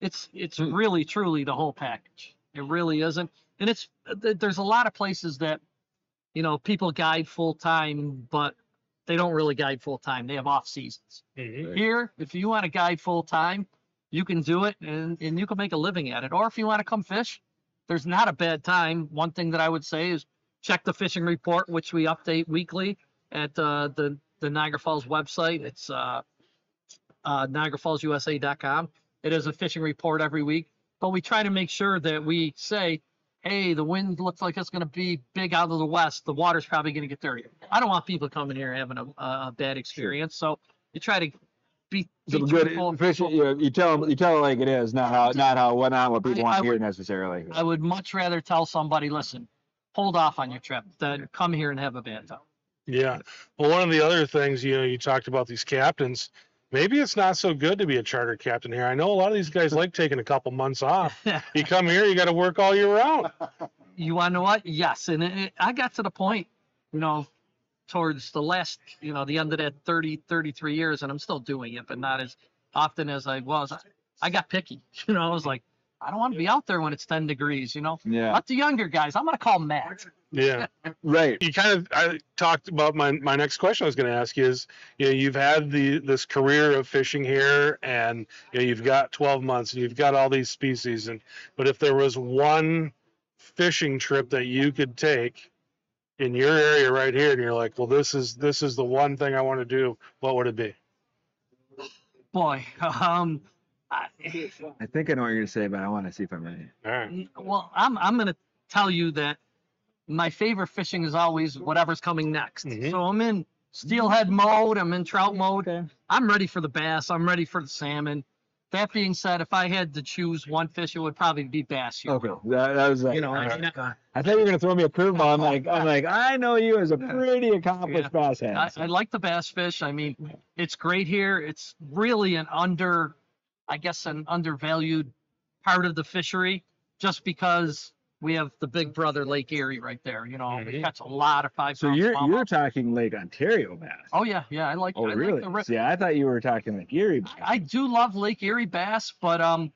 it's 0.01 0.29
it's 0.33 0.59
Hmm. 0.59 0.75
really 0.75 1.05
truly 1.05 1.45
the 1.45 1.55
whole 1.55 1.73
package. 1.73 2.37
It 2.55 2.63
really 2.65 3.01
isn't, 3.01 3.31
and 3.59 3.69
it's 3.71 3.89
there's 4.17 4.59
a 4.59 4.63
lot 4.63 4.87
of 4.87 4.95
places 4.95 5.39
that 5.39 5.61
you 6.35 6.43
know 6.43 6.59
people 6.59 6.91
guide 6.93 7.29
full 7.29 7.55
time, 7.55 8.27
but 8.31 8.55
they 9.07 9.17
don't 9.17 9.33
really 9.33 9.55
guide 9.55 9.83
full 9.83 9.99
time. 9.99 10.27
They 10.27 10.35
have 10.35 10.47
off 10.47 10.67
seasons. 10.67 11.23
Mhm. 11.37 11.77
Here, 11.77 12.13
if 12.19 12.35
you 12.35 12.49
want 12.49 12.65
to 12.65 12.71
guide 12.71 13.01
full 13.01 13.23
time, 13.23 13.67
you 14.11 14.25
can 14.25 14.41
do 14.41 14.65
it 14.65 14.77
and, 14.81 15.21
and 15.21 15.39
you 15.39 15.47
can 15.47 15.59
make 15.59 15.73
a 15.73 15.77
living 15.77 16.11
at 16.11 16.25
it. 16.25 16.33
Or 16.33 16.47
if 16.47 16.57
you 16.57 16.67
want 16.67 16.81
to 16.81 16.85
come 16.85 17.03
fish, 17.03 17.43
there's 17.89 18.07
not 18.07 18.29
a 18.29 18.33
bad 18.33 18.65
time. 18.65 19.07
One 19.11 19.31
thing 19.33 19.51
that 19.51 19.61
I 19.61 19.69
would 19.69 19.85
say 19.85 20.11
is 20.11 20.25
check 20.65 20.83
the 20.83 20.95
fishing 20.95 21.23
report, 21.25 21.69
which 21.69 21.93
we 21.93 22.07
update 22.07 22.49
weekly 22.49 22.97
at 23.31 23.57
uh, 23.59 23.89
the, 23.95 24.17
the 24.41 24.49
Niagara 24.51 24.79
Falls 24.79 25.05
website. 25.05 25.61
It's 25.61 25.91
uh, 25.91 26.23
uh, 27.25 27.47
NiagaraFallsUSA.com. 27.47 28.89
It 29.23 29.33
is 29.33 29.47
a 29.47 29.53
fishing 29.53 29.83
report 29.83 30.21
every 30.21 30.43
week, 30.43 30.69
but 31.01 31.11
we 31.11 31.21
try 31.21 31.43
to 31.43 31.51
make 31.51 31.71
sure 31.71 32.01
that 32.01 32.25
we 32.25 32.55
say, 32.57 33.03
hey, 33.43 33.75
the 33.75 33.85
wind 33.85 34.21
looks 34.21 34.41
like 34.41 34.57
it's 34.57 34.71
going 34.71 34.81
to 34.81 34.87
be 34.87 35.21
big 35.35 35.53
out 35.53 35.71
of 35.71 35.79
the 35.79 35.87
west. 35.87 36.25
The 36.25 36.33
water's 36.33 36.65
probably 36.65 36.93
going 36.93 37.03
to 37.03 37.09
get 37.09 37.21
dirty. 37.21 37.45
I 37.71 37.79
don't 37.79 37.91
want 37.91 38.07
people 38.07 38.29
coming 38.31 38.57
here 38.57 38.75
having 38.75 38.97
a, 38.97 39.05
a 39.19 39.53
bad 39.57 39.77
experience. 39.77 40.35
So 40.35 40.59
you 40.95 41.01
try 41.01 41.21
to 41.21 41.31
be, 41.91 42.09
be 42.31 42.39
good 42.39 42.49
truthful. 42.49 42.97
fish, 42.97 43.21
you, 43.21 43.57
you 43.59 43.71
tell 43.71 43.99
them, 43.99 44.09
you 44.09 44.17
tell 44.17 44.39
it 44.39 44.41
like 44.41 44.61
it 44.61 44.69
is, 44.69 44.95
not 44.95 45.11
how, 45.11 45.31
not 45.35 45.59
how, 45.59 45.75
what 45.75 45.91
not 45.91 46.11
what 46.11 46.25
people 46.25 46.41
I- 46.41 46.45
want 46.45 46.57
I 46.57 46.61
to 46.61 46.65
hear 46.65 46.79
necessarily. 46.79 47.45
I 47.53 47.63
would 47.63 47.83
much 47.83 48.15
rather 48.15 48.41
tell 48.41 48.65
somebody, 48.65 49.11
listen, 49.11 49.47
hold 49.95 50.17
off 50.17 50.39
on 50.39 50.51
your 50.51 50.61
trip 50.61 50.85
than 50.99 51.29
come 51.33 51.53
here 51.53 51.71
and 51.71 51.81
have 51.81 51.97
a 51.97 52.03
bad 52.03 52.29
time. 52.29 52.39
Yeah. 52.87 53.21
Well, 53.59 53.71
one 53.71 53.83
of 53.83 53.91
the 53.91 54.05
other 54.05 54.27
things, 54.27 54.63
you 54.63 54.77
know, 54.77 54.83
you 54.83 54.99
talked 54.99 55.29
about 55.29 55.47
these 55.47 55.65
captains. 55.65 56.31
Maybe 56.73 56.99
it's 57.01 57.17
not 57.17 57.37
so 57.37 57.55
good 57.55 57.79
to 57.79 57.87
be 57.87 57.97
a 57.99 58.03
charter 58.03 58.37
captain 58.37 58.73
here. 58.73 58.85
I 58.85 58.95
know 58.95 59.11
a 59.11 59.15
lot 59.15 59.29
of 59.29 59.35
these 59.35 59.49
guys 59.49 59.73
like 59.83 59.95
taking 59.95 60.19
a 60.19 60.25
couple 60.25 60.53
months 60.53 60.83
off. 60.83 61.25
You 61.55 61.65
come 61.65 61.87
here, 61.87 62.05
you 62.05 62.15
got 62.15 62.27
to 62.27 62.33
work 62.33 62.59
all 62.59 62.75
year 62.75 62.93
round. 62.95 63.31
you 63.97 64.15
want 64.17 64.33
to 64.33 64.35
know 64.35 64.43
what? 64.43 64.67
Yes. 64.67 65.09
And 65.09 65.23
it, 65.23 65.39
it- 65.39 65.53
I 65.59 65.73
got 65.73 65.95
to 65.95 66.03
the 66.03 66.11
point, 66.11 66.47
you 66.93 66.99
know, 67.01 67.27
towards 67.89 68.33
the 68.33 68.43
last, 68.43 68.81
you 69.01 69.13
know, 69.15 69.25
the 69.25 69.39
end 69.39 69.53
of 69.53 69.59
that 69.59 69.75
30, 69.85 70.23
33 70.29 70.75
years, 70.75 71.03
and 71.03 71.13
I'm 71.13 71.19
still 71.19 71.39
doing 71.39 71.75
it, 71.75 71.87
but 71.87 71.99
not 71.99 72.21
as 72.21 72.37
often 72.75 73.09
as 73.09 73.27
I 73.27 73.41
was. 73.41 73.71
I, 73.73 73.79
I 74.21 74.31
got 74.31 74.49
picky. 74.49 74.81
You 75.07 75.15
know, 75.15 75.23
I 75.23 75.31
was 75.31 75.47
like, 75.47 75.63
I 76.05 76.11
don't 76.11 76.19
want 76.19 76.35
to 76.35 76.39
be 76.39 76.49
out 76.49 76.67
there 76.67 76.81
when 76.81 76.93
it's 76.93 77.07
10 77.07 77.27
degrees, 77.27 77.75
you 77.75 77.81
know? 77.81 77.99
Yeah, 78.05 78.33
Let 78.33 78.47
the 78.47 78.55
younger 78.55 78.89
guys, 78.89 79.17
I'm 79.17 79.25
going 79.25 79.35
to 79.35 79.39
call 79.39 79.59
Matt. 79.59 80.05
Yeah. 80.31 80.67
right. 81.03 81.41
You 81.41 81.53
kind 81.53 81.79
of 81.79 81.89
I 81.93 82.19
talked 82.37 82.69
about 82.69 82.95
my 82.95 83.13
my 83.13 83.37
next 83.37 83.59
question 83.59 83.85
I 83.85 83.89
was 83.89 83.95
going 83.95 84.11
to 84.11 84.17
ask 84.19 84.37
you 84.37 84.45
is, 84.47 84.67
you 84.99 85.07
know, 85.07 85.13
you've 85.13 85.37
had 85.37 85.71
the 85.71 85.99
this 85.99 86.27
career 86.27 86.73
of 86.73 86.89
fishing 86.89 87.25
here 87.25 87.79
and 87.83 88.27
you 88.53 88.59
know, 88.59 88.67
you've 88.67 88.83
got 88.83 89.13
12 89.13 89.43
months 89.43 89.73
and 89.73 89.83
you've 89.83 89.95
got 89.95 90.15
all 90.15 90.29
these 90.29 90.51
species 90.51 91.09
and 91.09 91.21
but 91.57 91.69
if 91.69 91.79
there 91.79 91.95
was 91.95 92.19
one 92.19 92.93
fishing 93.39 93.99
trip 93.99 94.29
that 94.31 94.47
you 94.47 94.73
could 94.73 94.97
take 94.97 95.53
in 96.19 96.35
your 96.35 96.57
area 96.57 96.91
right 96.91 97.15
here 97.15 97.33
and 97.33 97.41
you're 97.41 97.55
like, 97.55 97.79
well 97.79 97.87
this 97.87 98.15
is 98.15 98.35
this 98.35 98.63
is 98.63 98.75
the 98.75 98.85
one 98.85 99.17
thing 99.17 99.35
I 99.35 99.41
want 99.41 99.61
to 99.61 99.65
do, 99.65 99.97
what 100.19 100.35
would 100.35 100.49
it 100.49 100.57
be? 100.57 100.75
Boy, 102.33 102.67
um, 103.01 103.41
I, 103.91 104.07
I 104.81 104.87
think 104.87 105.11
I 105.11 105.15
know 105.15 105.23
what 105.23 105.29
you're 105.29 105.37
gonna 105.37 105.47
say, 105.47 105.67
but 105.69 105.81
I 105.81 105.89
want 105.89 106.07
to 106.07 106.13
see 106.13 106.25
if 106.25 106.33
I'm 106.33 106.45
right. 106.45 106.69
All 106.85 106.91
right. 106.93 107.29
Well, 107.39 107.71
I'm 107.75 107.97
I'm 107.99 108.19
gonna 108.19 108.37
tell 108.69 108.91
you 108.91 109.11
that 109.13 109.39
my 110.09 110.31
favorite 110.31 110.69
fishing 110.69 111.05
is 111.05 111.15
always 111.15 111.59
whatever's 111.59 112.01
coming 112.01 112.33
next. 112.33 112.67
Mhm. 112.67 112.91
So 112.91 113.03
I'm 113.03 113.21
in 113.21 113.47
steelhead 113.73 114.31
mode. 114.31 114.79
I'm 114.79 114.93
in 114.93 115.05
trout 115.05 115.37
mode. 115.37 115.69
Okay. 115.69 115.87
I'm 116.09 116.29
ready 116.29 116.47
for 116.47 116.61
the 116.61 116.69
bass. 116.69 117.11
I'm 117.11 117.27
ready 117.27 117.45
for 117.45 117.63
the 117.63 117.69
salmon. 117.69 118.25
That 118.71 118.93
being 118.93 119.15
said, 119.15 119.41
if 119.41 119.53
I 119.53 119.69
had 119.69 119.95
to 119.95 120.03
choose 120.03 120.49
one 120.49 120.67
fish, 120.67 120.97
it 120.97 120.99
would 120.99 121.15
probably 121.15 121.45
be 121.45 121.63
bass. 121.63 122.05
year 122.05 122.15
Okay. 122.15 122.29
round. 122.29 122.41
That, 122.47 122.73
that 122.75 122.89
was 122.89 123.05
like, 123.05 123.15
You 123.15 123.21
know, 123.21 123.33
I, 123.33 123.45
I, 123.45 123.57
mean, 123.61 123.71
I, 123.77 123.93
I 124.17 124.23
thought 124.23 124.33
you 124.33 124.39
were 124.41 124.45
gonna 124.47 124.59
throw 124.59 124.75
me 124.75 124.83
a 124.83 124.89
curveball. 124.89 125.33
I'm 125.33 125.41
like, 125.41 125.69
I'm 125.69 125.87
like, 125.87 126.05
I 126.07 126.37
know 126.37 126.57
you 126.57 126.79
as 126.79 126.91
a 126.91 126.99
pretty 126.99 127.51
accomplished 127.51 128.11
bass 128.11 128.43
I, 128.43 128.47
hand. 128.47 128.73
I 128.77 128.87
like 128.87 129.13
the 129.13 129.21
bass 129.21 129.49
fish. 129.49 129.81
I 129.81 129.93
mean, 129.93 130.17
it's 130.57 130.75
great 130.75 131.07
here. 131.07 131.39
It's 131.39 131.77
really 131.93 132.35
an 132.35 132.49
under, 132.51 133.15
I 133.69 133.77
guess, 133.79 134.07
an 134.07 134.25
undervalued 134.29 135.13
part 135.65 135.87
of 135.87 135.95
the 135.95 136.05
fishery, 136.05 136.65
just 137.01 137.25
because 137.25 137.93
we 138.21 138.35
have 138.35 138.51
the 138.61 138.67
big 138.69 138.95
brother 138.95 139.25
Lake 139.25 139.53
Erie 139.53 139.81
right 139.81 140.01
there. 140.05 140.25
You 140.27 140.39
know, 140.39 140.57
we 140.65 140.73
Mhm. 140.75 140.83
catch 140.83 141.01
a 141.01 141.05
lot 141.07 141.45
of 141.45 141.53
five. 141.53 141.77
So 141.77 141.91
you're 141.93 142.15
smallmouth. 142.15 142.29
you're 142.29 142.45
talking 142.45 142.95
Lake 142.95 143.15
Ontario 143.15 143.77
bass. 143.77 143.91
Oh 144.13 144.25
yeah, 144.25 144.45
yeah. 144.51 144.69
I 144.69 144.75
like. 144.75 144.95
Oh, 144.97 145.05
I 145.05 145.09
like 145.09 145.17
really? 145.17 145.41
the 145.43 145.49
ri- 145.51 145.65
See, 145.65 145.79
I 145.79 145.97
thought 145.97 146.17
you 146.17 146.27
were 146.27 146.41
talking 146.41 146.79
like 146.79 146.93
Erie. 146.93 147.21
bass. 147.21 147.33
I 147.43 147.59
do 147.59 147.87
love 147.93 148.15
Lake 148.15 148.43
Erie 148.43 148.67
bass, 148.67 149.13
but 149.21 149.41
um, 149.41 149.73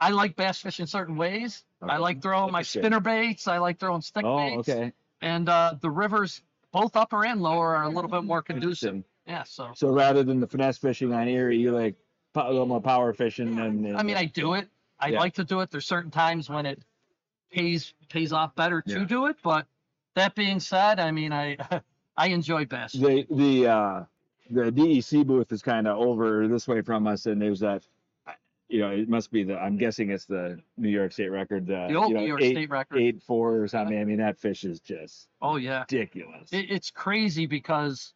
I 0.00 0.10
like 0.10 0.36
bass 0.36 0.60
fish 0.60 0.80
in 0.80 0.86
certain 0.86 1.16
ways. 1.16 1.64
I 1.82 1.98
like 1.98 2.22
throwing 2.22 2.52
my 2.52 2.62
spinner 2.62 3.00
baits. 3.00 3.46
I 3.48 3.58
like 3.58 3.78
throwing 3.78 4.00
stick 4.02 4.24
Oh, 4.24 4.36
baits. 4.38 4.68
okay. 4.68 4.92
And 5.20 5.48
uh, 5.48 5.74
the 5.80 5.90
rivers, 5.90 6.42
both 6.72 6.96
upper 6.96 7.24
and 7.24 7.40
lower, 7.40 7.76
are 7.76 7.84
a 7.84 7.88
little 7.88 8.10
bit 8.10 8.24
more 8.24 8.42
conducive. 8.42 9.04
Yeah. 9.26 9.42
So 9.44 9.72
So 9.74 9.90
rather 9.90 10.22
than 10.24 10.40
the 10.40 10.46
finesse 10.46 10.78
fishing 10.78 11.12
on 11.12 11.28
Erie, 11.28 11.58
you 11.58 11.72
like 11.72 11.96
a 12.36 12.50
little 12.50 12.66
more 12.66 12.80
power 12.80 13.12
fishing 13.12 13.58
and. 13.58 13.84
and 13.86 13.96
I 13.96 14.02
mean, 14.02 14.16
I 14.16 14.26
do 14.26 14.54
it. 14.54 14.68
I 15.00 15.08
Yeah. 15.08 15.18
like 15.20 15.34
to 15.34 15.44
do 15.44 15.60
it. 15.60 15.70
There's 15.70 15.86
certain 15.86 16.10
times 16.10 16.48
when 16.48 16.66
it 16.66 16.82
pays 17.50 17.94
pays 18.08 18.32
off 18.32 18.54
better 18.54 18.80
to 18.82 19.00
Yeah. 19.00 19.04
do 19.04 19.26
it. 19.26 19.36
But 19.42 19.66
that 20.14 20.34
being 20.34 20.60
said, 20.60 20.98
I 21.00 21.10
mean, 21.10 21.32
I 21.32 21.56
I 22.16 22.28
enjoy 22.28 22.64
bass. 22.64 22.92
the 22.92 23.26
the 23.30 23.66
uh 23.66 24.04
the 24.50 24.70
DEC 24.70 25.26
booth 25.26 25.50
is 25.52 25.62
kind 25.62 25.86
of 25.88 25.98
over 25.98 26.46
this 26.48 26.68
way 26.68 26.80
from 26.80 27.06
us, 27.06 27.26
and 27.26 27.40
there's 27.40 27.60
that. 27.60 27.86
You 28.68 28.80
know, 28.80 28.90
it 28.90 29.08
must 29.08 29.30
be 29.30 29.44
the. 29.44 29.56
I'm 29.56 29.76
guessing 29.76 30.10
it's 30.10 30.24
the 30.24 30.58
New 30.76 30.88
York 30.88 31.12
State 31.12 31.28
record. 31.28 31.70
Uh, 31.70 31.86
the 31.86 31.94
old 31.94 32.08
you 32.08 32.14
know, 32.14 32.20
New 32.22 32.26
York 32.26 32.42
eight, 32.42 32.50
State 32.56 32.70
record. 32.70 32.98
eight 32.98 33.22
four 33.22 33.60
or 33.60 33.68
something. 33.68 33.96
I 33.96 34.02
mean, 34.04 34.16
that 34.16 34.38
fish 34.38 34.64
is 34.64 34.80
just 34.80 35.28
Oh 35.40 35.54
yeah. 35.54 35.80
ridiculous. 35.82 36.52
it, 36.52 36.68
it's 36.68 36.90
crazy 36.90 37.46
because 37.46 38.12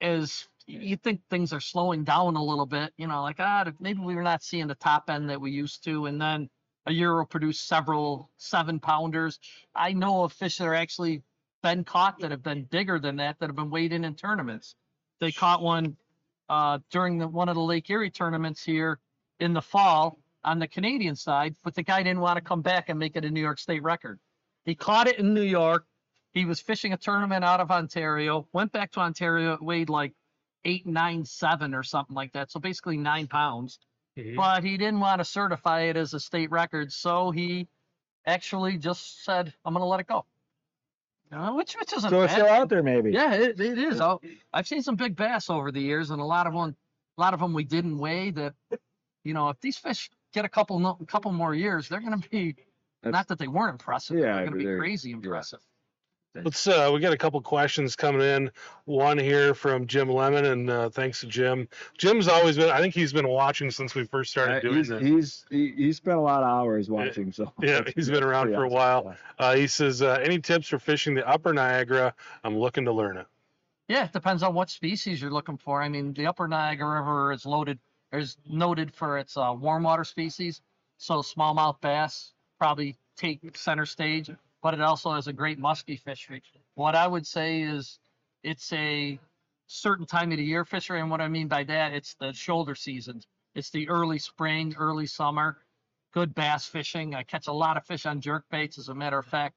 as 0.00 0.48
you 0.68 0.96
think 0.96 1.22
things 1.30 1.52
are 1.52 1.60
slowing 1.60 2.04
down 2.04 2.36
a 2.36 2.44
little 2.44 2.66
bit, 2.66 2.92
you 2.98 3.06
know, 3.06 3.22
like 3.22 3.36
ah, 3.38 3.64
maybe 3.80 4.00
we're 4.00 4.22
not 4.22 4.42
seeing 4.42 4.66
the 4.66 4.74
top 4.74 5.08
end 5.08 5.30
that 5.30 5.40
we 5.40 5.50
used 5.50 5.82
to, 5.84 6.06
and 6.06 6.20
then 6.20 6.48
a 6.86 6.92
year 6.92 7.16
will 7.16 7.24
produce 7.24 7.58
several 7.58 8.30
seven 8.36 8.78
pounders. 8.78 9.38
I 9.74 9.94
know 9.94 10.24
of 10.24 10.32
fish 10.32 10.58
that 10.58 10.66
are 10.66 10.74
actually 10.74 11.22
been 11.62 11.84
caught 11.84 12.20
that 12.20 12.30
have 12.30 12.42
been 12.42 12.64
bigger 12.64 12.98
than 12.98 13.16
that 13.16 13.38
that 13.38 13.46
have 13.46 13.56
been 13.56 13.70
weighed 13.70 13.92
in 13.92 14.04
in 14.04 14.14
tournaments. 14.14 14.74
They 15.20 15.32
caught 15.32 15.62
one 15.62 15.96
uh, 16.50 16.78
during 16.90 17.18
the 17.18 17.28
one 17.28 17.48
of 17.48 17.54
the 17.54 17.62
Lake 17.62 17.88
Erie 17.88 18.10
tournaments 18.10 18.62
here 18.62 19.00
in 19.40 19.54
the 19.54 19.62
fall 19.62 20.18
on 20.44 20.58
the 20.58 20.68
Canadian 20.68 21.16
side, 21.16 21.56
but 21.64 21.74
the 21.74 21.82
guy 21.82 22.02
didn't 22.02 22.20
want 22.20 22.36
to 22.36 22.42
come 22.42 22.60
back 22.60 22.90
and 22.90 22.98
make 22.98 23.16
it 23.16 23.24
a 23.24 23.30
New 23.30 23.40
York 23.40 23.58
State 23.58 23.82
record. 23.82 24.20
He 24.66 24.74
caught 24.74 25.08
it 25.08 25.18
in 25.18 25.32
New 25.32 25.42
York. 25.42 25.86
He 26.32 26.44
was 26.44 26.60
fishing 26.60 26.92
a 26.92 26.98
tournament 26.98 27.42
out 27.42 27.60
of 27.60 27.70
Ontario, 27.70 28.46
went 28.52 28.70
back 28.70 28.92
to 28.92 29.00
Ontario, 29.00 29.58
weighed 29.60 29.88
like 29.88 30.12
eight, 30.64 30.86
nine, 30.86 31.24
seven 31.24 31.74
or 31.74 31.82
something 31.82 32.14
like 32.14 32.32
that. 32.32 32.50
So 32.50 32.60
basically 32.60 32.96
nine 32.96 33.26
pounds. 33.26 33.78
Mhm. 34.16 34.36
But 34.36 34.64
he 34.64 34.76
didn't 34.76 35.00
want 35.00 35.20
to 35.20 35.24
certify 35.24 35.82
it 35.82 35.96
as 35.96 36.12
a 36.14 36.20
state 36.20 36.50
record. 36.50 36.92
So 36.92 37.30
he 37.30 37.68
actually 38.26 38.76
just 38.78 39.24
said, 39.24 39.54
I'm 39.64 39.72
going 39.74 39.82
to 39.82 39.86
let 39.86 40.00
it 40.00 40.06
go. 40.06 40.24
Uh, 41.30 41.52
which, 41.52 41.74
which 41.78 41.92
isn't 41.92 42.08
so 42.10 42.22
it's 42.22 42.32
bad. 42.32 42.40
still 42.40 42.52
out 42.52 42.68
there, 42.68 42.82
maybe. 42.82 43.12
Yeah, 43.12 43.34
it, 43.34 43.60
it 43.60 43.78
is. 43.78 44.00
i 44.00 44.16
I've 44.52 44.66
seen 44.66 44.82
some 44.82 44.96
big 44.96 45.14
bass 45.14 45.50
over 45.50 45.70
the 45.70 45.80
years, 45.80 46.10
and 46.10 46.20
a 46.22 46.24
lot 46.24 46.46
of 46.46 46.54
them, 46.54 46.74
a 47.16 47.20
lot 47.20 47.34
of 47.34 47.40
them 47.40 47.52
we 47.52 47.64
didn't 47.64 47.98
weigh. 47.98 48.30
That, 48.30 48.54
you 49.24 49.34
know, 49.34 49.50
if 49.50 49.60
these 49.60 49.76
fish 49.76 50.10
get 50.32 50.46
a 50.46 50.48
couple, 50.48 50.78
no- 50.78 50.98
couple 51.06 51.30
more 51.32 51.54
years, 51.54 51.88
they're 51.88 52.00
going 52.00 52.18
to 52.20 52.28
be. 52.30 52.52
That's- 53.02 53.12
not 53.12 53.28
that 53.28 53.38
they 53.38 53.46
weren't 53.46 53.72
impressive. 53.72 54.16
Yeah, 54.18 54.22
they're 54.22 54.32
going 54.34 54.44
to 54.46 54.50
but 54.52 54.58
be 54.58 54.64
they're- 54.64 54.78
crazy 54.78 55.10
impressive. 55.12 55.60
Let's 56.34 56.66
uh 56.68 56.90
we 56.92 57.00
got 57.00 57.12
a 57.12 57.16
couple 57.16 57.40
questions 57.40 57.96
coming 57.96 58.20
in. 58.20 58.50
One 58.84 59.18
here 59.18 59.54
from 59.54 59.86
Jim 59.86 60.08
Lemon 60.08 60.44
and 60.44 60.70
uh 60.70 60.90
thanks 60.90 61.20
to 61.20 61.26
Jim. 61.26 61.68
Jim's 61.96 62.28
always 62.28 62.56
been 62.56 62.70
I 62.70 62.80
think 62.80 62.94
he's 62.94 63.12
been 63.12 63.26
watching 63.28 63.70
since 63.70 63.94
we 63.94 64.04
first 64.04 64.30
started 64.30 64.56
Uh, 64.58 64.60
doing 64.60 64.76
he's, 64.76 64.88
this. 64.88 65.02
he's 65.02 65.44
he, 65.50 65.72
he 65.76 65.92
spent 65.92 66.18
a 66.18 66.20
lot 66.20 66.42
of 66.42 66.48
hours 66.48 66.90
watching. 66.90 67.32
So 67.32 67.52
Yeah, 67.60 67.80
he's 67.94 68.08
been 68.10 68.22
around 68.22 68.44
pretty 68.46 68.56
for 68.56 68.64
a 68.64 68.68
while. 68.68 69.16
Uh 69.38 69.56
he 69.56 69.66
says 69.66 70.02
uh 70.02 70.18
any 70.22 70.38
tips 70.38 70.68
for 70.68 70.78
fishing 70.78 71.14
the 71.14 71.26
upper 71.26 71.52
Niagara? 71.52 72.14
I'm 72.44 72.58
looking 72.58 72.84
to 72.84 72.92
learn 72.92 73.16
it. 73.16 73.26
Yeah, 73.88 74.04
it 74.04 74.12
depends 74.12 74.42
on 74.42 74.54
what 74.54 74.68
species 74.70 75.20
you're 75.20 75.30
looking 75.32 75.56
for. 75.56 75.82
I 75.82 75.88
mean, 75.88 76.12
the 76.12 76.26
upper 76.26 76.46
Niagara 76.46 77.00
River 77.00 77.32
is 77.32 77.46
loaded, 77.46 77.78
is 78.12 78.36
noted 78.46 78.92
for 78.94 79.16
its 79.16 79.34
uh, 79.36 79.54
warm 79.58 79.82
water 79.82 80.04
species. 80.04 80.60
So 80.98 81.22
smallmouth 81.22 81.80
bass 81.80 82.34
probably 82.58 82.98
take 83.16 83.56
center 83.56 83.86
stage, 83.86 84.30
but 84.62 84.74
it 84.74 84.80
also 84.80 85.12
has 85.12 85.26
a 85.26 85.32
great 85.32 85.58
musky 85.58 85.96
fishery. 85.96 86.42
What 86.74 86.94
I 86.94 87.06
would 87.06 87.26
say 87.26 87.62
is 87.62 87.98
it's 88.42 88.72
a 88.72 89.18
certain 89.66 90.06
time 90.06 90.32
of 90.32 90.38
the 90.38 90.44
year 90.44 90.64
fishery. 90.64 91.00
And 91.00 91.10
what 91.10 91.20
I 91.20 91.28
mean 91.28 91.48
by 91.48 91.64
that, 91.64 91.92
it's 91.92 92.14
the 92.14 92.32
shoulder 92.32 92.74
seasons. 92.74 93.26
It's 93.54 93.70
the 93.70 93.88
early 93.88 94.18
spring, 94.18 94.74
early 94.78 95.06
summer. 95.06 95.58
Good 96.12 96.34
bass 96.34 96.64
fishing. 96.64 97.14
I 97.14 97.22
catch 97.22 97.48
a 97.48 97.52
lot 97.52 97.76
of 97.76 97.84
fish 97.84 98.06
on 98.06 98.20
jerk 98.20 98.44
baits. 98.50 98.78
As 98.78 98.88
a 98.88 98.94
matter 98.94 99.18
of 99.18 99.26
fact, 99.26 99.54